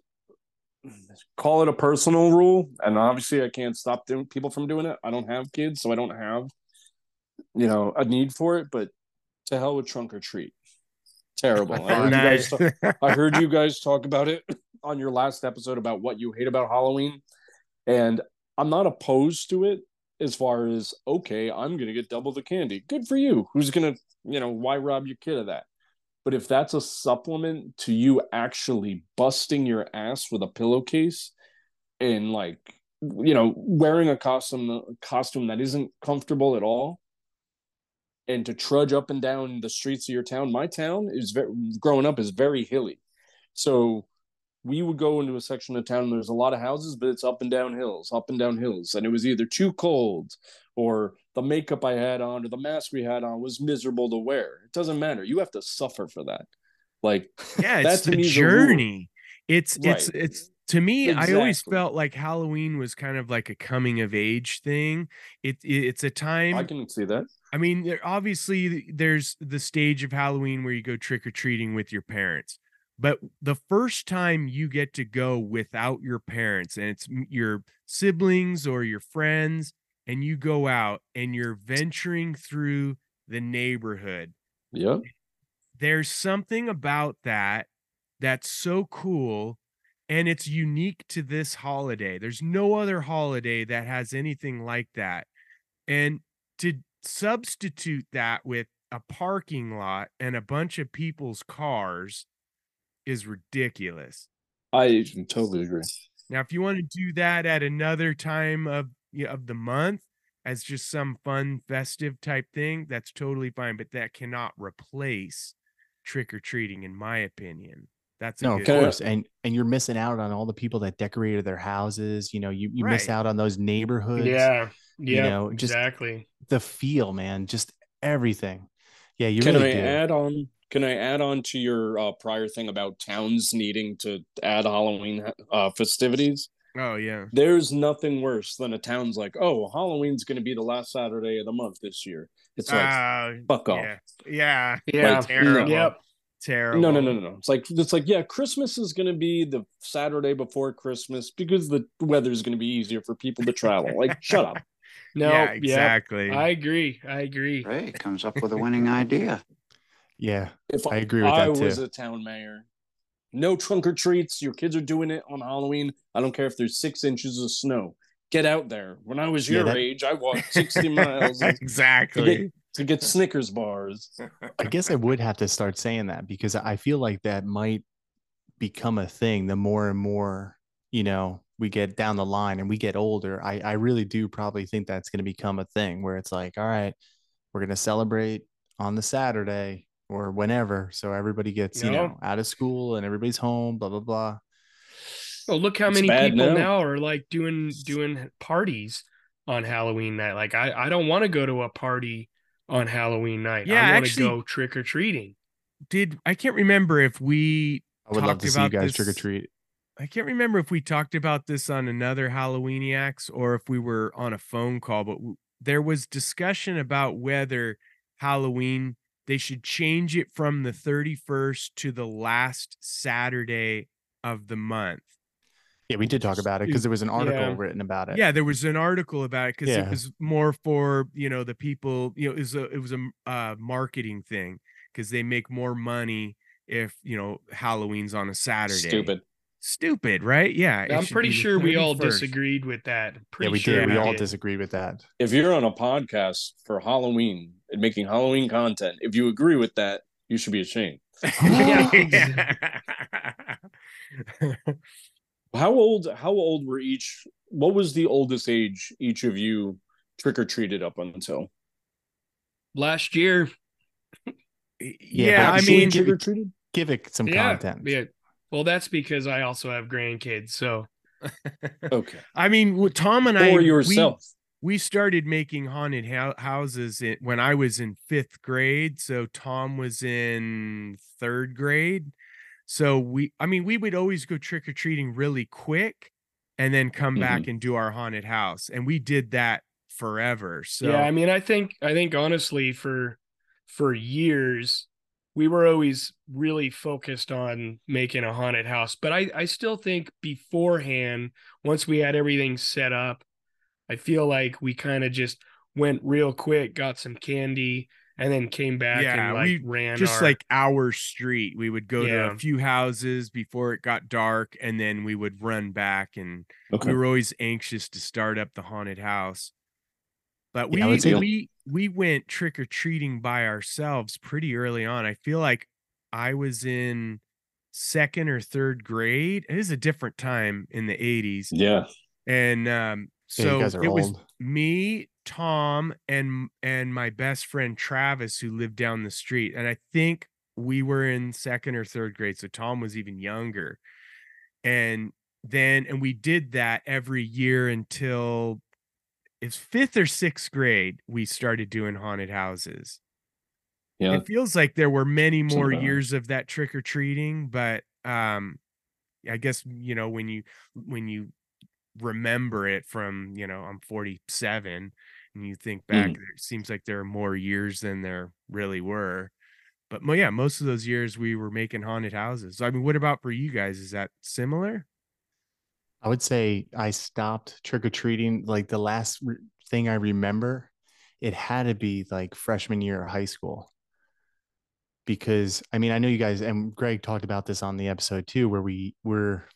[1.37, 2.71] call it a personal rule.
[2.83, 4.97] And obviously, I can't stop doing, people from doing it.
[5.05, 6.49] I don't have kids, so I don't have,
[7.55, 8.69] you know, a need for it.
[8.73, 8.89] But
[9.47, 10.53] to hell with trunk or treat.
[11.37, 11.75] Terrible.
[11.75, 12.73] I heard, you guys Nice.
[12.83, 14.43] ta- I heard you guys talk about it
[14.83, 17.23] on your last episode about what you hate about Halloween.
[17.87, 18.21] And
[18.59, 19.81] I'm not opposed to it
[20.21, 22.85] as far as, okay, I'm going to get double the candy.
[22.89, 23.47] Good for you.
[23.55, 25.65] Who's going to, you know, why rob your kid of that?
[26.25, 31.31] But if that's a supplement to you actually busting your ass with a pillowcase
[32.01, 32.59] and like,
[33.01, 36.99] you know, wearing a costume, a costume that isn't comfortable at all,
[38.27, 40.53] and to trudge up and down the streets of your town.
[40.53, 41.49] My town is very
[41.81, 42.99] growing up is very hilly,
[43.55, 44.05] so
[44.65, 46.05] we would go into a section of town.
[46.05, 48.59] And there's a lot of houses, but it's up and down hills, up and down
[48.59, 50.33] hills, and it was either too cold
[50.77, 54.17] or the makeup I had on or the mask we had on was miserable to
[54.17, 54.61] wear.
[54.65, 55.25] It doesn't matter.
[55.25, 56.47] You have to suffer for that.
[57.03, 59.11] Like yeah, it's the a journey.
[59.47, 60.23] It's it's Right.
[60.25, 61.13] it's to me.
[61.13, 65.09] I always felt like Halloween was kind of like a coming of age thing.
[65.43, 66.57] It, it it's a time.
[66.57, 67.25] I can see that.
[67.53, 71.75] I mean, there, obviously, there's the stage of Halloween where you go trick or treating
[71.75, 72.59] with your parents.
[72.99, 78.67] But the first time you get to go without your parents and it's your siblings
[78.67, 79.73] or your friends,
[80.07, 82.97] and you go out and you're venturing through
[83.29, 84.33] the neighborhood,
[84.73, 85.09] Yep.
[85.79, 87.67] there's something about that
[88.21, 89.59] that's so cool
[90.09, 92.19] and it's unique to this holiday.
[92.19, 95.27] There's no other holiday that has anything like that.
[95.89, 96.21] And
[96.59, 96.75] to
[97.05, 102.27] substitute that with a parking lot and a bunch of people's cars
[103.09, 104.29] is ridiculous.
[104.73, 105.83] I totally agree.
[106.31, 110.03] Now, if you want to do that at another time of y- of the month
[110.45, 113.77] as just some fun festive type thing, that's totally fine.
[113.77, 115.55] But that cannot replace
[116.05, 117.89] trick or treating, in my opinion.
[118.21, 120.53] That's a No, of good Can course, and and you're missing out on all the
[120.53, 122.35] people that decorated their houses.
[122.35, 124.27] You know, you you miss out on those neighborhoods.
[124.27, 124.69] Yeah.
[124.99, 125.29] Yeah.
[125.31, 126.29] know, just- exactly.
[126.49, 128.69] the feel, man, just everything.
[129.17, 129.81] Yeah, you can really I do.
[129.81, 130.49] add on?
[130.71, 135.25] Can I add on to your uh, prior thing about towns needing to add Halloween
[135.51, 136.51] uh, festivities?
[136.77, 137.25] Oh yeah.
[137.33, 141.39] There's nothing worse than a town's like, oh, Halloween's going to be the last Saturday
[141.39, 142.29] of the month this year.
[142.57, 143.85] It's like, Uh, fuck off.
[143.85, 143.97] yeah.
[144.27, 144.79] Yeah.
[144.93, 145.19] Yeah.
[145.19, 145.71] Like, terrible.
[145.71, 145.97] Yep.
[146.41, 146.81] Terrible.
[146.81, 147.37] No, no, no, no, no.
[147.39, 151.69] It's like it's like yeah, Christmas is going to be the Saturday before Christmas because
[151.69, 153.99] the weather's going to be easier for people to travel.
[153.99, 154.59] Like, shut up.
[155.17, 155.57] No, yeah, yep.
[155.57, 156.31] exactly.
[156.31, 157.01] I agree.
[157.09, 157.65] I agree.
[157.65, 159.43] Ray comes up with a winning idea.
[160.19, 161.63] Yeah, If I agree with I that, too.
[161.63, 162.65] I was a town mayor,
[163.33, 164.43] no trunk or treats.
[164.43, 165.93] Your kids are doing it on Halloween.
[166.15, 167.95] I don't care if there's six inches of snow.
[168.31, 168.99] Get out there.
[169.05, 172.37] When I was Yeah, your that- age, I walked 60 miles to exactly.
[172.37, 174.19] get, to get Snickers bars.
[174.59, 177.85] I guess I would have to start saying that because I feel like that might
[178.59, 180.57] become a thing the more and more,
[180.91, 183.43] you know, we get down the line and we get older.
[183.43, 186.55] I, I really do probably think that's going to become a thing where it's like,
[186.59, 186.95] all right,
[187.53, 188.43] we're going to celebrate
[188.79, 190.91] on the Saturday or whenever.
[190.93, 192.07] So everybody gets, you Yeah.
[192.09, 194.39] know, out of school and everybody's home, blah, blah, blah.
[195.49, 196.55] Oh, look how It's many people now.
[196.55, 199.05] now are like doing doing parties
[199.47, 200.35] on Halloween night.
[200.35, 202.29] Like I, I don't want to go to a party
[202.69, 203.67] on Halloween night.
[203.67, 205.37] Yeah, I want to go trick or treating.
[205.89, 208.95] Did I can't remember if we I would love talked to see you about guys
[208.95, 209.49] trick or treat.
[209.99, 214.13] I can't remember if we talked about this on another Halloweeniacs or if we were
[214.15, 217.79] on a phone call, but w- there was discussion about whether
[218.19, 218.97] Halloween
[219.29, 223.87] they should change it from the 31st to the last Saturday
[224.25, 225.03] of the month.
[225.89, 227.55] Yeah, we did talk about it because there was an article Yeah.
[227.57, 228.19] written about it.
[228.19, 229.87] Yeah, there was an article about it because Yeah.
[229.87, 232.13] it was more for you know the people.
[232.17, 234.59] You know, it was a it was a m- uh, marketing thing
[234.93, 238.89] because they make more money if you know Halloween's on a Saturday.
[238.89, 239.21] Stupid.
[239.61, 240.55] Stupid, right?
[240.55, 243.17] Yeah, I'm pretty sure we all disagreed with that.
[243.31, 243.91] Pretty Yeah, we sure did.
[243.91, 244.19] We all did.
[244.19, 245.05] disagreed with that.
[245.19, 249.75] If you're on a podcast for Halloween and making Halloween content, if you agree with
[249.77, 251.01] that, you should be ashamed.
[251.43, 252.55] Yeah.
[255.55, 256.09] How old?
[256.15, 257.27] How old were each?
[257.49, 259.79] What was the oldest age each of you
[260.19, 261.51] trick or treated up until?
[262.75, 263.49] Last year,
[264.79, 266.53] yeah, I mean, give trick or it- treated.
[266.75, 267.83] Give it some yeah, content.
[267.89, 268.05] yeah.
[268.51, 270.51] Well, that's because I also have grandkids.
[270.51, 270.87] So
[271.91, 274.21] Okay, I mean, w- Tom and I, or yourself.
[274.21, 274.38] We,
[274.79, 276.07] started making haunted
[276.39, 279.01] houses when I was in fifth grade.
[279.01, 282.13] So Tom was in third grade.
[282.67, 286.13] So we, I mean, we would always go trick or treating really quick,
[286.59, 287.51] and then come back mm-hmm.
[287.53, 290.65] and do our haunted house, and we did that forever.
[290.67, 293.19] So yeah, I mean, I think I think honestly for
[293.67, 294.87] for years
[295.35, 300.11] we were always really focused on making a haunted house, but I I still think
[300.21, 301.31] beforehand
[301.65, 303.23] once we had everything set up,
[303.89, 305.43] I feel like we kind of just
[305.77, 309.97] went real quick, got some candy, and then came back Yeah, and like we ran
[309.97, 311.55] just our- like our street.
[311.57, 315.41] We would go to a few houses before it got dark, and then we would
[315.43, 316.17] run back.
[316.17, 319.53] And Okay, we were always anxious to start up the haunted house.
[320.53, 324.57] But we Yeah, I would say- we we went trick or treating by ourselves pretty
[324.57, 325.05] early on.
[325.05, 325.69] I feel like
[326.13, 327.21] I was in
[327.73, 329.45] second or third grade.
[329.51, 331.51] It is a different time in the 80s.
[331.53, 331.85] yeah.
[332.27, 337.47] And um Yeah, you so guys are it was me, Tom, and and my best
[337.47, 339.55] friend Travis who lived down the street.
[339.57, 342.39] And I think we were in second or third grade.
[342.39, 343.79] So Tom was even younger.
[344.65, 345.13] And
[345.45, 348.61] then and we did that every year until
[349.41, 353.01] it's fifth or sixth grade, we started doing haunted houses.
[353.99, 357.49] Yeah, It feels like there were many more about years of that trick or treating,
[357.49, 358.59] but um
[359.29, 361.33] I guess you know when you when you
[362.01, 364.93] remember it from, you know, I'm 47
[365.35, 366.23] and you think back, Mm-hmm.
[366.35, 369.31] it seems like there are more years than there really were.
[369.91, 372.59] But yeah, most of those years we were making haunted houses.
[372.59, 373.79] so, I mean, what about for you guys?
[373.79, 374.87] Is that similar?
[376.03, 378.45] I would say I stopped trick or treating.
[378.47, 379.37] Like the last re-
[379.71, 380.71] thing I remember,
[381.21, 383.73] it had to be like freshman year of high school.
[385.07, 388.27] Because I mean, I know you guys and Greg talked about this on the episode
[388.27, 389.49] too, where we were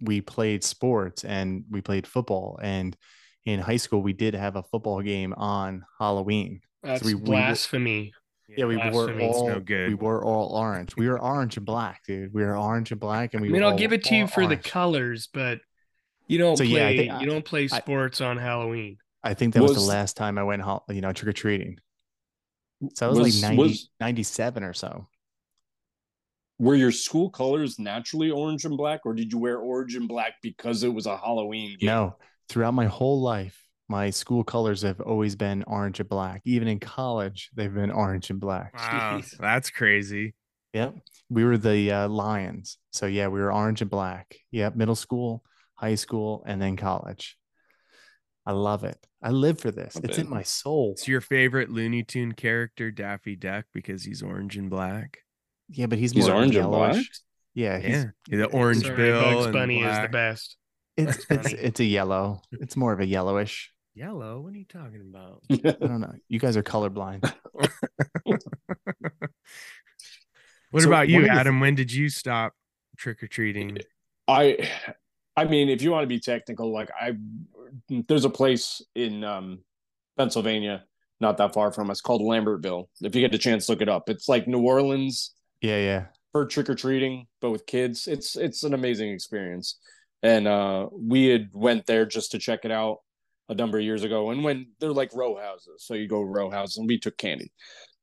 [0.00, 2.58] we played sports and we played football.
[2.62, 2.96] And
[3.44, 6.60] in high school, we did have a football game on Halloween.
[6.82, 8.12] that's we- we were- blasphemy.
[8.56, 9.24] Yeah, we wore Blasphemy.
[9.26, 9.88] It's all no good.
[9.90, 10.96] we wore all orange.
[10.96, 12.32] We were orange and black, dude.
[12.34, 13.48] We were orange and black, and we.
[13.48, 15.60] I mean, were I'll all- give it to you all for the colors, but
[16.26, 18.96] you don't So, yeah, play think I- you don't play I- sports on Halloween.
[19.22, 21.78] I think that was, the last time I went, you know, trick or treating.
[22.94, 25.06] So that was, Was- like 90, was- 97 or so.
[26.60, 30.34] Were your school colors naturally orange and black, or did you wear orange and black
[30.42, 31.86] because it was a Halloween game?
[31.86, 32.16] No,
[32.50, 36.42] throughout my whole life, my school colors have always been orange and black.
[36.44, 38.74] Even in college, they've been orange and black.
[38.76, 39.38] Wow, Jeez.
[39.38, 40.34] that's crazy.
[40.74, 40.96] Yep.
[41.30, 42.76] We were the uh, Lions.
[42.92, 44.36] So yeah, we were orange and black.
[44.50, 44.76] Yep.
[44.76, 45.42] Middle school,
[45.76, 47.38] high school, and then college.
[48.44, 48.98] I love it.
[49.22, 49.96] I live for this.
[49.96, 50.92] I It's in my soul.
[50.92, 55.20] It's your favorite Looney Tune character, Daffy Duck, because he's orange and black.
[55.70, 57.02] Yeah, but he's He's more orange and black?
[57.54, 60.56] Yeah, he's, Yeah, the orange Sorry, bill Bugs and Bunny is the best.
[60.96, 62.42] it's it's it's a yellow.
[62.52, 63.72] It's more of a yellowish.
[63.94, 64.40] Yellow.
[64.40, 65.42] What are you talking about?
[65.50, 66.14] I don't know.
[66.28, 67.30] You guys are colorblind.
[70.70, 71.58] What So about you, of the- Adam?
[71.60, 72.54] When did you stop
[72.96, 73.78] trick or treating?
[74.28, 74.68] I
[75.36, 77.14] I mean, if you want to be technical, like I
[77.88, 79.64] there's a place in um
[80.16, 80.84] Pennsylvania,
[81.20, 82.86] not that far from us, called Lambertville.
[83.02, 84.08] If you get a chance, look it up.
[84.08, 86.06] It's like New Orleans Yeah, yeah.
[86.32, 88.06] for trick or treating, but with kids.
[88.06, 89.78] It's it's an amazing experience.
[90.22, 92.98] And uh we had went there just to check it out
[93.48, 94.30] a number of years ago.
[94.30, 97.52] And when they're like row houses, so you go row houses, and we took candy.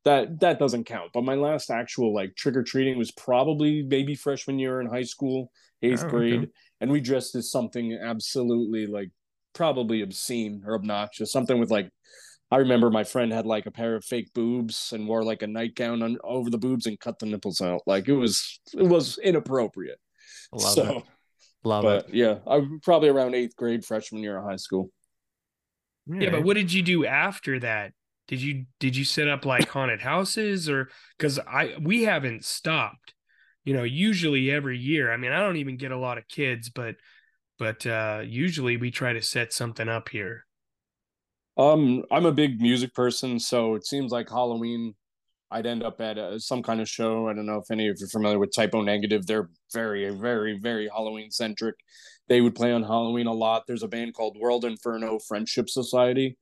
[0.05, 1.11] That that doesn't count.
[1.13, 5.03] But my last actual like trick or treating was probably maybe freshman year in high
[5.03, 5.51] school,
[5.81, 6.41] eighth Oh, okay.
[6.41, 6.49] grade,
[6.81, 9.11] and we dressed as something absolutely like
[9.53, 11.89] probably obscene or obnoxious, something with like.
[12.49, 15.47] I remember my friend had like a pair of fake boobs and wore like a
[15.47, 17.81] nightgown on, over the boobs and cut the nipples out.
[17.85, 19.99] Like it was it was inappropriate.
[20.53, 21.03] Love so, it.
[21.63, 22.15] Love but it.
[22.15, 24.89] yeah, I probably around eighth grade, freshman year of high school.
[26.07, 27.91] Yeah, but what did you do after that?
[28.29, 33.13] Did you did you set up like haunted houses or because I we haven't stopped.
[33.65, 35.11] You know, usually every year.
[35.11, 36.95] I mean, I don't even get a lot of kids, but
[37.59, 40.46] but uh usually we try to set something up here.
[41.57, 44.93] Um, I'm a big music person, so it seems like Halloween.
[45.49, 47.29] I'd end up at uh some kind of show.
[47.29, 49.25] I don't know if any of you are familiar with Type O Negative.
[49.25, 51.75] They're very, very, very Halloween centric.
[52.27, 53.63] They would play on Halloween a lot.
[53.65, 56.37] There's a band called World Inferno Friendship Society,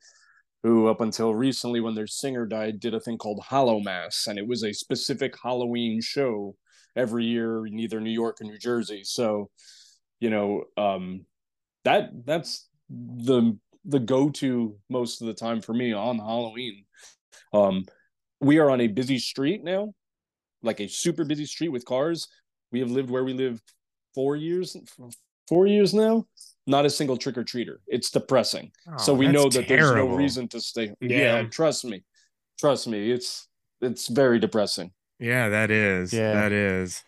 [0.63, 4.47] who up until recently, when their singer died, did a thing called Hallowmass, and it
[4.47, 6.55] was a specific Halloween show
[6.95, 9.03] every year in either New York or New Jersey.
[9.03, 9.49] So,
[10.19, 11.25] you know, um,
[11.83, 16.85] that that's the the go-to most of the time for me on Halloween.
[17.53, 17.85] Um,
[18.41, 19.93] we are on a busy street now,
[20.61, 22.27] like a super busy street with cars.
[22.71, 23.61] We have lived where we live
[24.13, 24.75] four years,
[25.47, 26.25] four years now.
[26.67, 27.77] Not a single trick or treater.
[27.85, 28.71] It's depressing.
[28.97, 30.91] so Oh, we know that there's no reason to stay.
[30.99, 31.41] Yeah.
[31.41, 32.03] yeah, trust me,
[32.59, 33.11] trust me.
[33.11, 33.47] It's
[33.81, 34.91] it's very depressing.
[35.19, 36.11] Yeah, that is.
[36.11, 36.33] Yeah.
[36.33, 37.03] That is.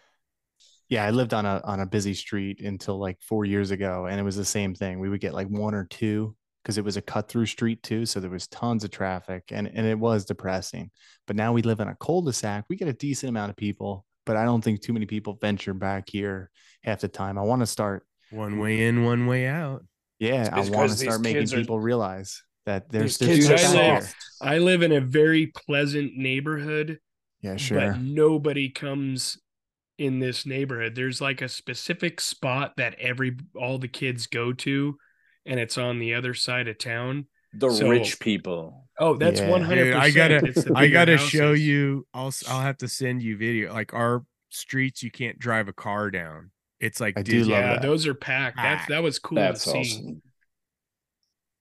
[0.89, 4.19] Yeah, I lived on a on a busy street until like four years ago, and
[4.19, 4.99] it was the same thing.
[4.99, 6.35] We would get like one or two
[6.67, 9.71] because it was a cut through street too, so there was tons of traffic, and
[9.73, 10.91] and it was depressing.
[11.25, 12.65] But now we live in a cul-de-sac.
[12.69, 15.73] We get a decent amount of people, but I don't think too many people venture
[15.73, 16.49] back here
[16.83, 17.37] half the time.
[17.37, 18.05] I want to start.
[18.31, 19.85] One way in, one way out.
[20.19, 23.61] Yeah, I want to start making kids are- people realize that there's These there's kids
[23.61, 24.15] stuff are out soft.
[24.41, 24.49] here.
[24.51, 26.99] I live in a very pleasant neighborhood,
[27.41, 27.79] Yeah, sure.
[27.79, 29.37] but nobody comes
[29.97, 30.95] in this neighborhood.
[30.95, 34.97] There's like a specific spot that every all the kids go to,
[35.47, 37.27] and it's on the other side of town.
[37.53, 38.83] The So- rich people.
[38.99, 40.03] Oh, that's one hundred percent.
[40.03, 42.07] I gotta, I gotta show you.
[42.15, 43.71] I'll, s- I'll have to send you video.
[43.71, 46.49] Like our streets, you can't drive a car down.
[46.79, 47.81] It's like I do love Yeah, that.
[47.83, 48.57] those are packed.
[48.57, 49.79] That's that was cool That's to see.
[49.79, 50.21] awesome.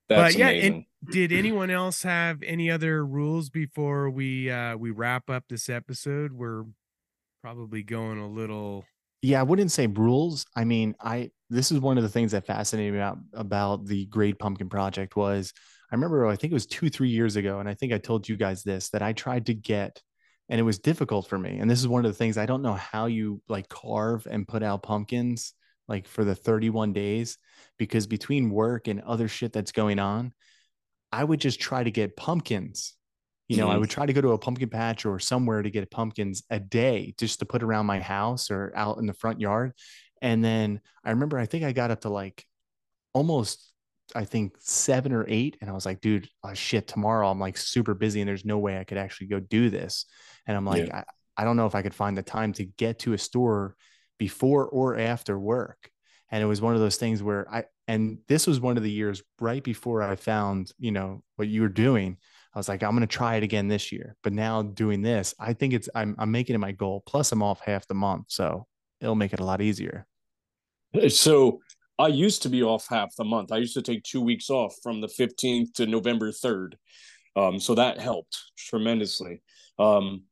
[0.09, 0.87] That's but yeah, amazing.
[1.05, 5.69] and did anyone else have any other rules before we uh we wrap up this
[5.69, 6.33] episode?
[6.33, 6.65] We're
[7.43, 8.85] probably going a little.
[9.23, 10.47] Yeah, I wouldn't say rules.
[10.55, 14.07] I mean, I this is one of the things that fascinated me about about the
[14.07, 15.53] Great Pumpkin Project was
[15.91, 18.29] I remember I think it was two three years ago, and I think I told
[18.29, 20.03] you guys this that I tried to get,
[20.49, 21.59] and it was difficult for me.
[21.59, 24.47] And this is one of the things I don't know how you like carve and
[24.49, 25.55] put out pumpkins
[25.89, 27.39] like for the 31 days
[27.79, 30.33] because between work and other shit that's going on,
[31.13, 32.96] I would just try to get pumpkins.
[33.49, 33.95] You know, I would mm-hmm.
[33.95, 37.39] try to go to a pumpkin patch or somewhere to get pumpkins a day just
[37.39, 39.73] to put around my house or out in the front yard.
[40.21, 42.45] And then I remember, I think I got up to like
[43.13, 43.73] almost,
[44.15, 45.59] I think seven or eight.
[45.61, 48.59] And I was like, dude, oh, shit, tomorrow I'm like super busy and there's no
[48.59, 50.07] way I could actually go do this.
[50.47, 51.05] And I'm like, I,
[51.37, 53.77] I don't know if I could find the time to get to a store
[54.19, 55.91] before or after work.
[56.31, 58.91] And it was one of those things where I, and this was one of the
[58.91, 62.17] years right before I found, you know, what you were doing.
[62.57, 64.17] I was like, I'm going to try it again this year.
[64.23, 67.03] But now doing this, I think it's, I'm, I'm making it my goal.
[67.07, 68.25] Plus, I'm off half the month.
[68.29, 68.67] So
[69.03, 70.07] it'll make it a lot easier.
[71.09, 71.61] So
[71.99, 73.53] I used to be off half the month.
[73.53, 76.77] I used to take two weeks off from the 15th to November 3rd.
[77.37, 79.43] Um, so that helped tremendously.
[79.79, 80.23] Um,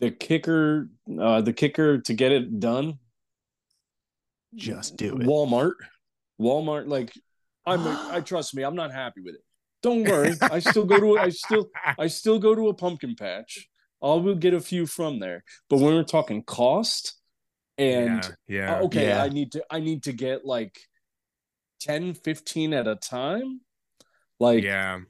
[0.00, 0.88] the kicker,
[1.20, 2.98] uh, the kicker to get it done,
[4.56, 5.24] Just do it.
[5.24, 5.74] Walmart,
[6.40, 6.88] Walmart.
[6.88, 7.12] Like
[7.64, 9.43] I'm, I trust me, I'm not happy with it.
[9.84, 10.32] Don't worry.
[10.42, 11.68] I still go to I still
[11.98, 13.68] I still go to a pumpkin patch.
[14.02, 15.44] I will get a few from there.
[15.70, 17.14] But when we're talking cost
[17.78, 18.74] and yeah, yeah.
[18.76, 19.22] uh, okay, Yeah.
[19.22, 20.78] I need to I need to get like
[21.80, 23.60] 10, 15 at a time.
[24.40, 25.00] Like yeah.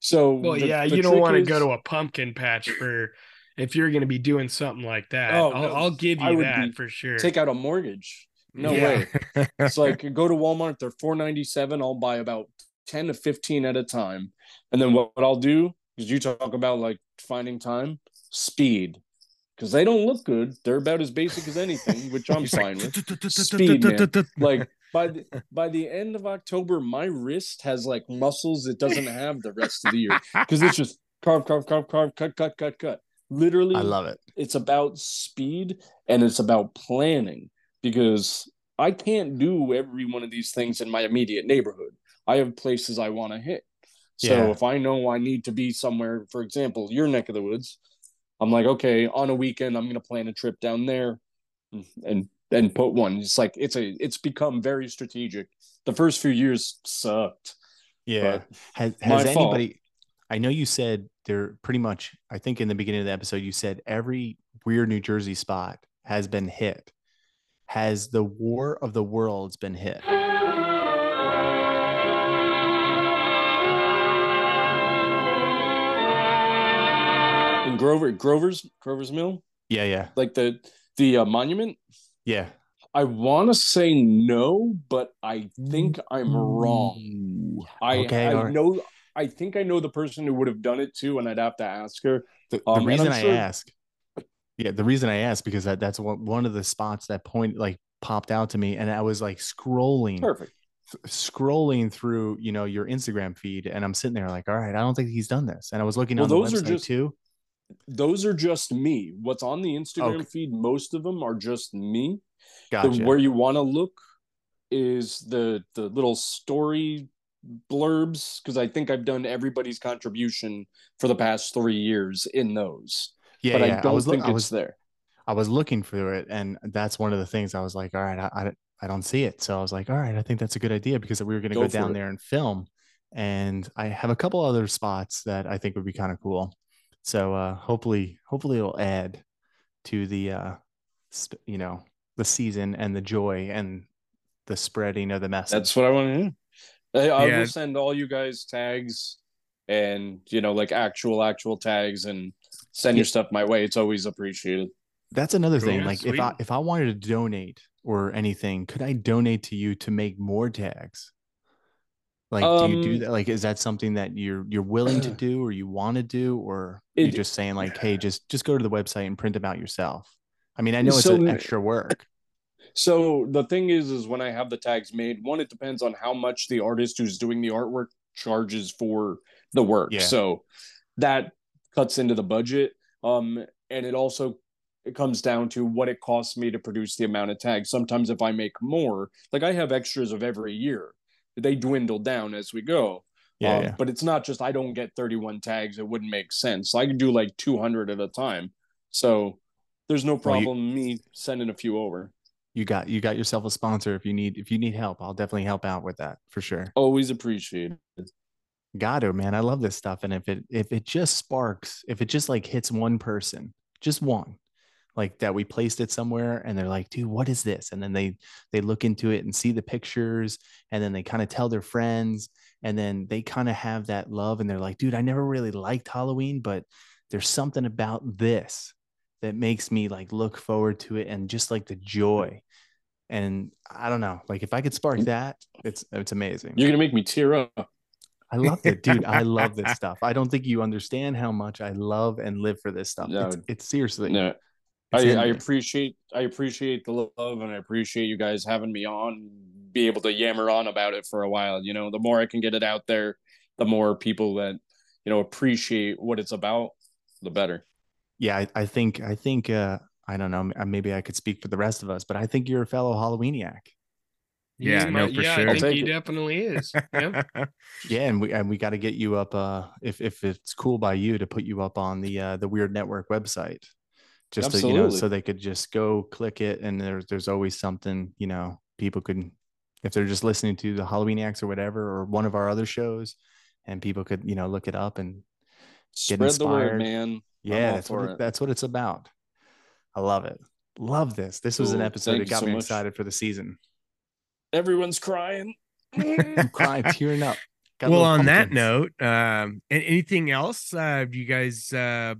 [0.00, 2.70] so Well, the- yeah, the you don't want to is- go to a pumpkin patch
[2.70, 3.12] for
[3.58, 5.34] if you're going to be doing something like that.
[5.34, 7.18] Oh, I'll, no, I'll give you would that be- for sure.
[7.18, 8.28] take out a mortgage.
[8.54, 9.04] No Yeah.
[9.36, 9.48] way.
[9.58, 11.82] It's like go to Walmart, they're four ninety seven.
[11.82, 12.46] I'll buy about
[12.86, 14.32] ten to fifteen at a time,
[14.72, 17.98] and then what, what I'll do is you talk about like finding time,
[18.30, 19.00] speed,
[19.56, 20.54] because they don't look good.
[20.64, 22.94] They're about as basic as anything, which I'm fine with.
[23.32, 24.26] Speed, man.
[24.38, 29.06] Like by the by the end of October, my wrist has like muscles it doesn't
[29.06, 32.56] have the rest of the year because it's just carve, carve, carve, carve, cut, cut,
[32.56, 33.00] cut, cut.
[33.28, 34.20] Literally, I love it.
[34.36, 35.78] it's about speed
[36.08, 37.50] and it's about planning
[37.82, 41.90] because I can't do every one of these things in my immediate neighborhood.
[42.26, 43.64] I have places I want to hit.
[44.16, 44.50] So Yeah.
[44.50, 47.78] if I know I need to be somewhere, for example, your neck of the woods,
[48.40, 51.20] I'm like, okay, on a weekend, I'm going to plan a trip down there
[52.04, 53.18] and and put one.
[53.18, 55.48] It's like it's a it's become very strategic.
[55.84, 57.54] The first few years sucked.
[58.06, 58.40] Yeah.
[58.74, 59.54] Has has fault.
[59.56, 59.80] anybody
[60.30, 63.36] I know you said there pretty much I think in the beginning of the episode
[63.42, 66.92] you said every weird New Jersey spot has been hit.
[67.66, 70.00] Has the War of the Worlds been hit?
[77.76, 80.08] Grover Grover's Grover's Mill, Yeah, yeah.
[80.16, 80.58] like the
[80.96, 81.76] the uh, monument,
[82.24, 82.46] Yeah.
[82.94, 87.60] I want to say no, but I think I'm wrong.
[87.82, 88.52] I, Okay, I right.
[88.54, 88.82] know.
[89.14, 91.56] I think I know the person who would have done it too, and I'd have
[91.56, 92.24] to ask her.
[92.50, 93.70] The, the Um, and reason I sure- ask,
[94.56, 97.58] yeah, the reason I ask because that, that's one, one of the spots that point
[97.58, 100.52] like popped out to me, and I was like scrolling, Perfect.
[101.06, 104.78] scrolling through, you know, your Instagram feed, and I'm sitting there like, all right, I
[104.78, 106.68] don't think he's done this, and I was looking Well, on the those are website
[106.68, 107.14] just- too.
[107.88, 109.12] Those are just me.
[109.20, 110.24] What's on the Instagram Okay.
[110.24, 110.52] feed?
[110.52, 112.20] Most of them are just me.
[112.70, 112.90] Gotcha.
[112.90, 113.92] The, where you want to look
[114.70, 117.08] is the the little story
[117.70, 120.66] blurbs because I think I've done everybody's contribution
[120.98, 123.12] for the past three years in those.
[123.42, 123.78] yeah, but yeah.
[123.78, 124.76] I don't was, loo- think I it's was, there.
[125.28, 128.02] I was looking for it, and that's one of the things I was like, all
[128.02, 128.52] right, I, I,
[128.82, 129.42] I don't see it.
[129.42, 131.40] So I was like, all right, I think that's a good idea because we were
[131.40, 131.94] going to Go go, down it.
[131.94, 132.66] there and film.
[133.12, 136.52] And I have a couple other spots that I think would be kind of cool.
[137.06, 139.22] So uh, hopefully, hopefully it'll add
[139.84, 140.54] to the, uh,
[141.14, 141.84] sp- you know,
[142.16, 143.84] the season and the joy and
[144.48, 145.52] the spreading of the message.
[145.52, 146.34] That's what I want to do.
[146.94, 147.38] I, I Yeah.
[147.38, 149.18] will send all you guys tags
[149.68, 152.32] and you know like actual actual tags and
[152.72, 153.64] send your stuff my way.
[153.64, 154.68] It's always appreciated.
[155.12, 155.68] That's another Cool.
[155.68, 155.80] thing.
[155.80, 159.56] Yeah, like if I if I wanted to donate or anything, could I donate to
[159.56, 161.12] you to make more tags?
[162.30, 163.10] Like, do you do Um, that?
[163.10, 166.38] Like, is that something that you're you're willing to do, or you want to do,
[166.38, 169.34] or It- you're just saying like, hey, just just go to the website and print
[169.34, 170.10] them out yourself?
[170.56, 172.06] I mean, I know it's So- an extra work.
[172.74, 175.94] So the thing is, is when I have the tags made, one, it depends on
[175.98, 179.18] how much the artist who's doing the artwork charges for
[179.54, 179.92] the work.
[179.92, 180.00] Yeah.
[180.00, 180.42] So
[180.98, 181.32] that
[181.74, 182.72] cuts into the budget.
[183.02, 184.38] Um, and it also
[184.84, 187.70] it comes down to what it costs me to produce the amount of tags.
[187.70, 190.90] Sometimes if I make more, like I have extras of every year,
[191.36, 193.04] they dwindle down as we go.
[193.40, 193.74] Yeah, Um, yeah.
[193.78, 195.78] But it's not just I don't get 31 tags.
[195.78, 196.74] It wouldn't make sense.
[196.74, 198.52] I can do like 200 at a time.
[198.90, 199.38] So
[199.88, 202.10] there's no Well, you- problem me sending a few over.
[202.54, 203.94] You got you got yourself a sponsor.
[203.94, 206.72] If you need if you need help, I'll definitely help out with that for sure.
[206.74, 208.10] Always appreciate it.
[208.78, 209.34] Got to man.
[209.34, 210.04] I love this stuff.
[210.04, 214.00] And if it if it just sparks, if it just like hits one person, just
[214.00, 214.36] one,
[214.96, 217.70] like that we placed it somewhere and they're like, dude, what is this?
[217.72, 218.16] And then they
[218.52, 220.38] they look into it and see the pictures
[220.72, 222.30] and then they kind of tell their friends
[222.62, 225.50] and then they kind of have that love and they're like, dude, I never really
[225.50, 226.64] liked Halloween, but
[227.10, 228.74] there's something about this
[229.22, 232.40] that makes me like look forward to it and just like the joy.
[233.08, 235.04] And I don't know, like if I could spark mm.
[235.04, 236.54] that, it's it's amazing.
[236.56, 237.52] You're gonna make me tear up.
[238.32, 239.04] I love it, dude.
[239.04, 239.98] I love this stuff.
[240.02, 243.08] I don't think you understand how much I love and live for this stuff.
[243.08, 243.28] No.
[243.28, 244.10] It's, it's seriously.
[244.10, 244.34] No,
[244.92, 249.28] I, I appreciate I appreciate the love and I appreciate you guys having me on,
[249.72, 251.62] be able to yammer on about it for a while.
[251.62, 253.16] You know, the more I can get it out there,
[253.58, 254.54] the more people that
[255.04, 256.70] you know appreciate what it's about,
[257.22, 257.66] the better.
[258.18, 259.78] yeah, I, I think I think uh
[260.08, 260.50] I don't know.
[260.64, 262.94] Maybe I could speak for the rest of us, but I think you're a fellow
[262.94, 263.58] Halloweeniac.
[264.58, 265.50] Yeah, He no, might- for yeah, sure.
[265.50, 265.86] I think he it.
[265.86, 266.72] definitely is.
[266.94, 267.22] Yeah.
[267.90, 269.34] Yeah, and we and we got to get you up.
[269.34, 272.48] Uh, if if it's cool by you to put you up on the uh the
[272.48, 273.64] Weird Network website,
[274.32, 277.58] just to, you know, so they could just go click it, and there's there's always
[277.58, 279.30] something you know people could,
[279.82, 282.66] if they're just listening to the Halloween Halloweeniacs or whatever, or one of our other
[282.66, 283.14] shows,
[283.66, 285.22] and people could you know look it up and
[285.92, 286.72] Spread the inspired.
[286.72, 287.22] word, man.
[287.42, 288.18] Yeah that's what it, it.
[288.18, 289.08] that's what it's about
[289.94, 290.38] i love it
[290.80, 292.62] love this this was an episode Thank that got so me much.
[292.64, 293.56] excited for the season
[294.52, 295.54] Everyone's crying.
[295.96, 297.36] i'm crying tearing up
[297.78, 300.72] Got well, little on that note, um, and anything else?
[300.72, 302.14] Uh, do you guys uh,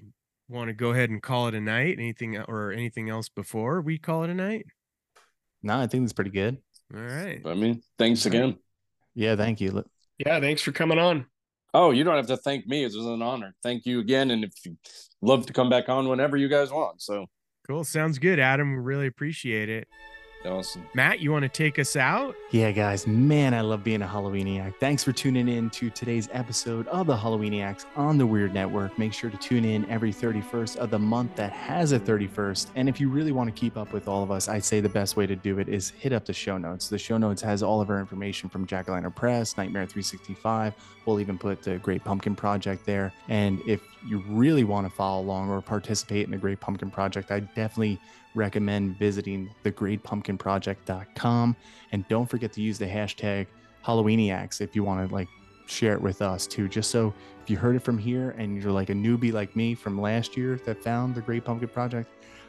[0.48, 1.98] want to go ahead and call it a night?
[1.98, 4.66] Anything or anything else before we call it a night?
[5.62, 6.58] no i think it's pretty good
[6.94, 7.40] All right.
[7.44, 8.58] I mean, thanks again.
[9.14, 9.84] yeah thank you
[10.18, 11.26] Yeah, thanks for coming on.
[11.74, 12.84] Oh, you don't have to thank me.
[12.84, 13.54] It was an honor.
[13.62, 14.30] Thank you again.
[14.30, 14.78] And if you
[15.20, 17.02] love to come back on whenever you guys want.
[17.02, 17.26] So
[17.66, 17.84] Cool.
[17.84, 18.72] Sounds good, Adam.
[18.72, 19.88] We really appreciate it.
[20.46, 20.86] Awesome.
[20.94, 22.34] Matt, you want to take us out?
[22.50, 24.76] Yeah, guys, man, I love being a Halloweeniac.
[24.80, 28.98] Thanks for tuning in to today's episode of the Halloweeniacs on the Weird Network.
[28.98, 32.68] Make sure to tune in every 31st of the month that has a 31st.
[32.76, 34.88] And if you really want to keep up with all of us, I'd say the
[34.88, 36.88] best way to do it is hit up the show notes.
[36.88, 40.74] The show notes has all of our information from Jack O' Lantern Press, Nightmare 365.
[41.04, 43.12] We'll even put the Great Pumpkin Project there.
[43.28, 47.30] And if you really want to follow along or participate in the Great Pumpkin Project,
[47.30, 48.00] I definitely
[48.36, 51.56] recommend visiting thegreatpumpkinproject.com
[51.92, 53.46] and don't forget to use the hashtag
[53.84, 55.28] halloweeniacs if you want to like
[55.66, 57.12] share it with us too just so
[57.42, 60.36] if you heard it from here and you're like a newbie like me from last
[60.36, 62.08] year that found the great pumpkin project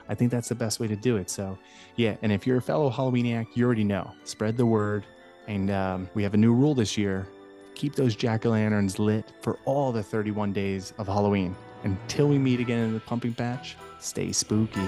[0.09, 1.29] i think that's the best way to do it.
[1.29, 1.57] So
[1.95, 4.11] yeah and if you're a fellow halloweeniac you already know.
[4.23, 5.05] Spread the word.
[5.47, 7.25] And um, we have a new rule this year.
[7.73, 11.55] Keep those jack-o'-lanterns lit for all the 31 days of halloween.
[11.83, 14.87] Until we meet again in the pumpkin patch stay spooky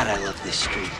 [0.00, 0.99] God, I love this street.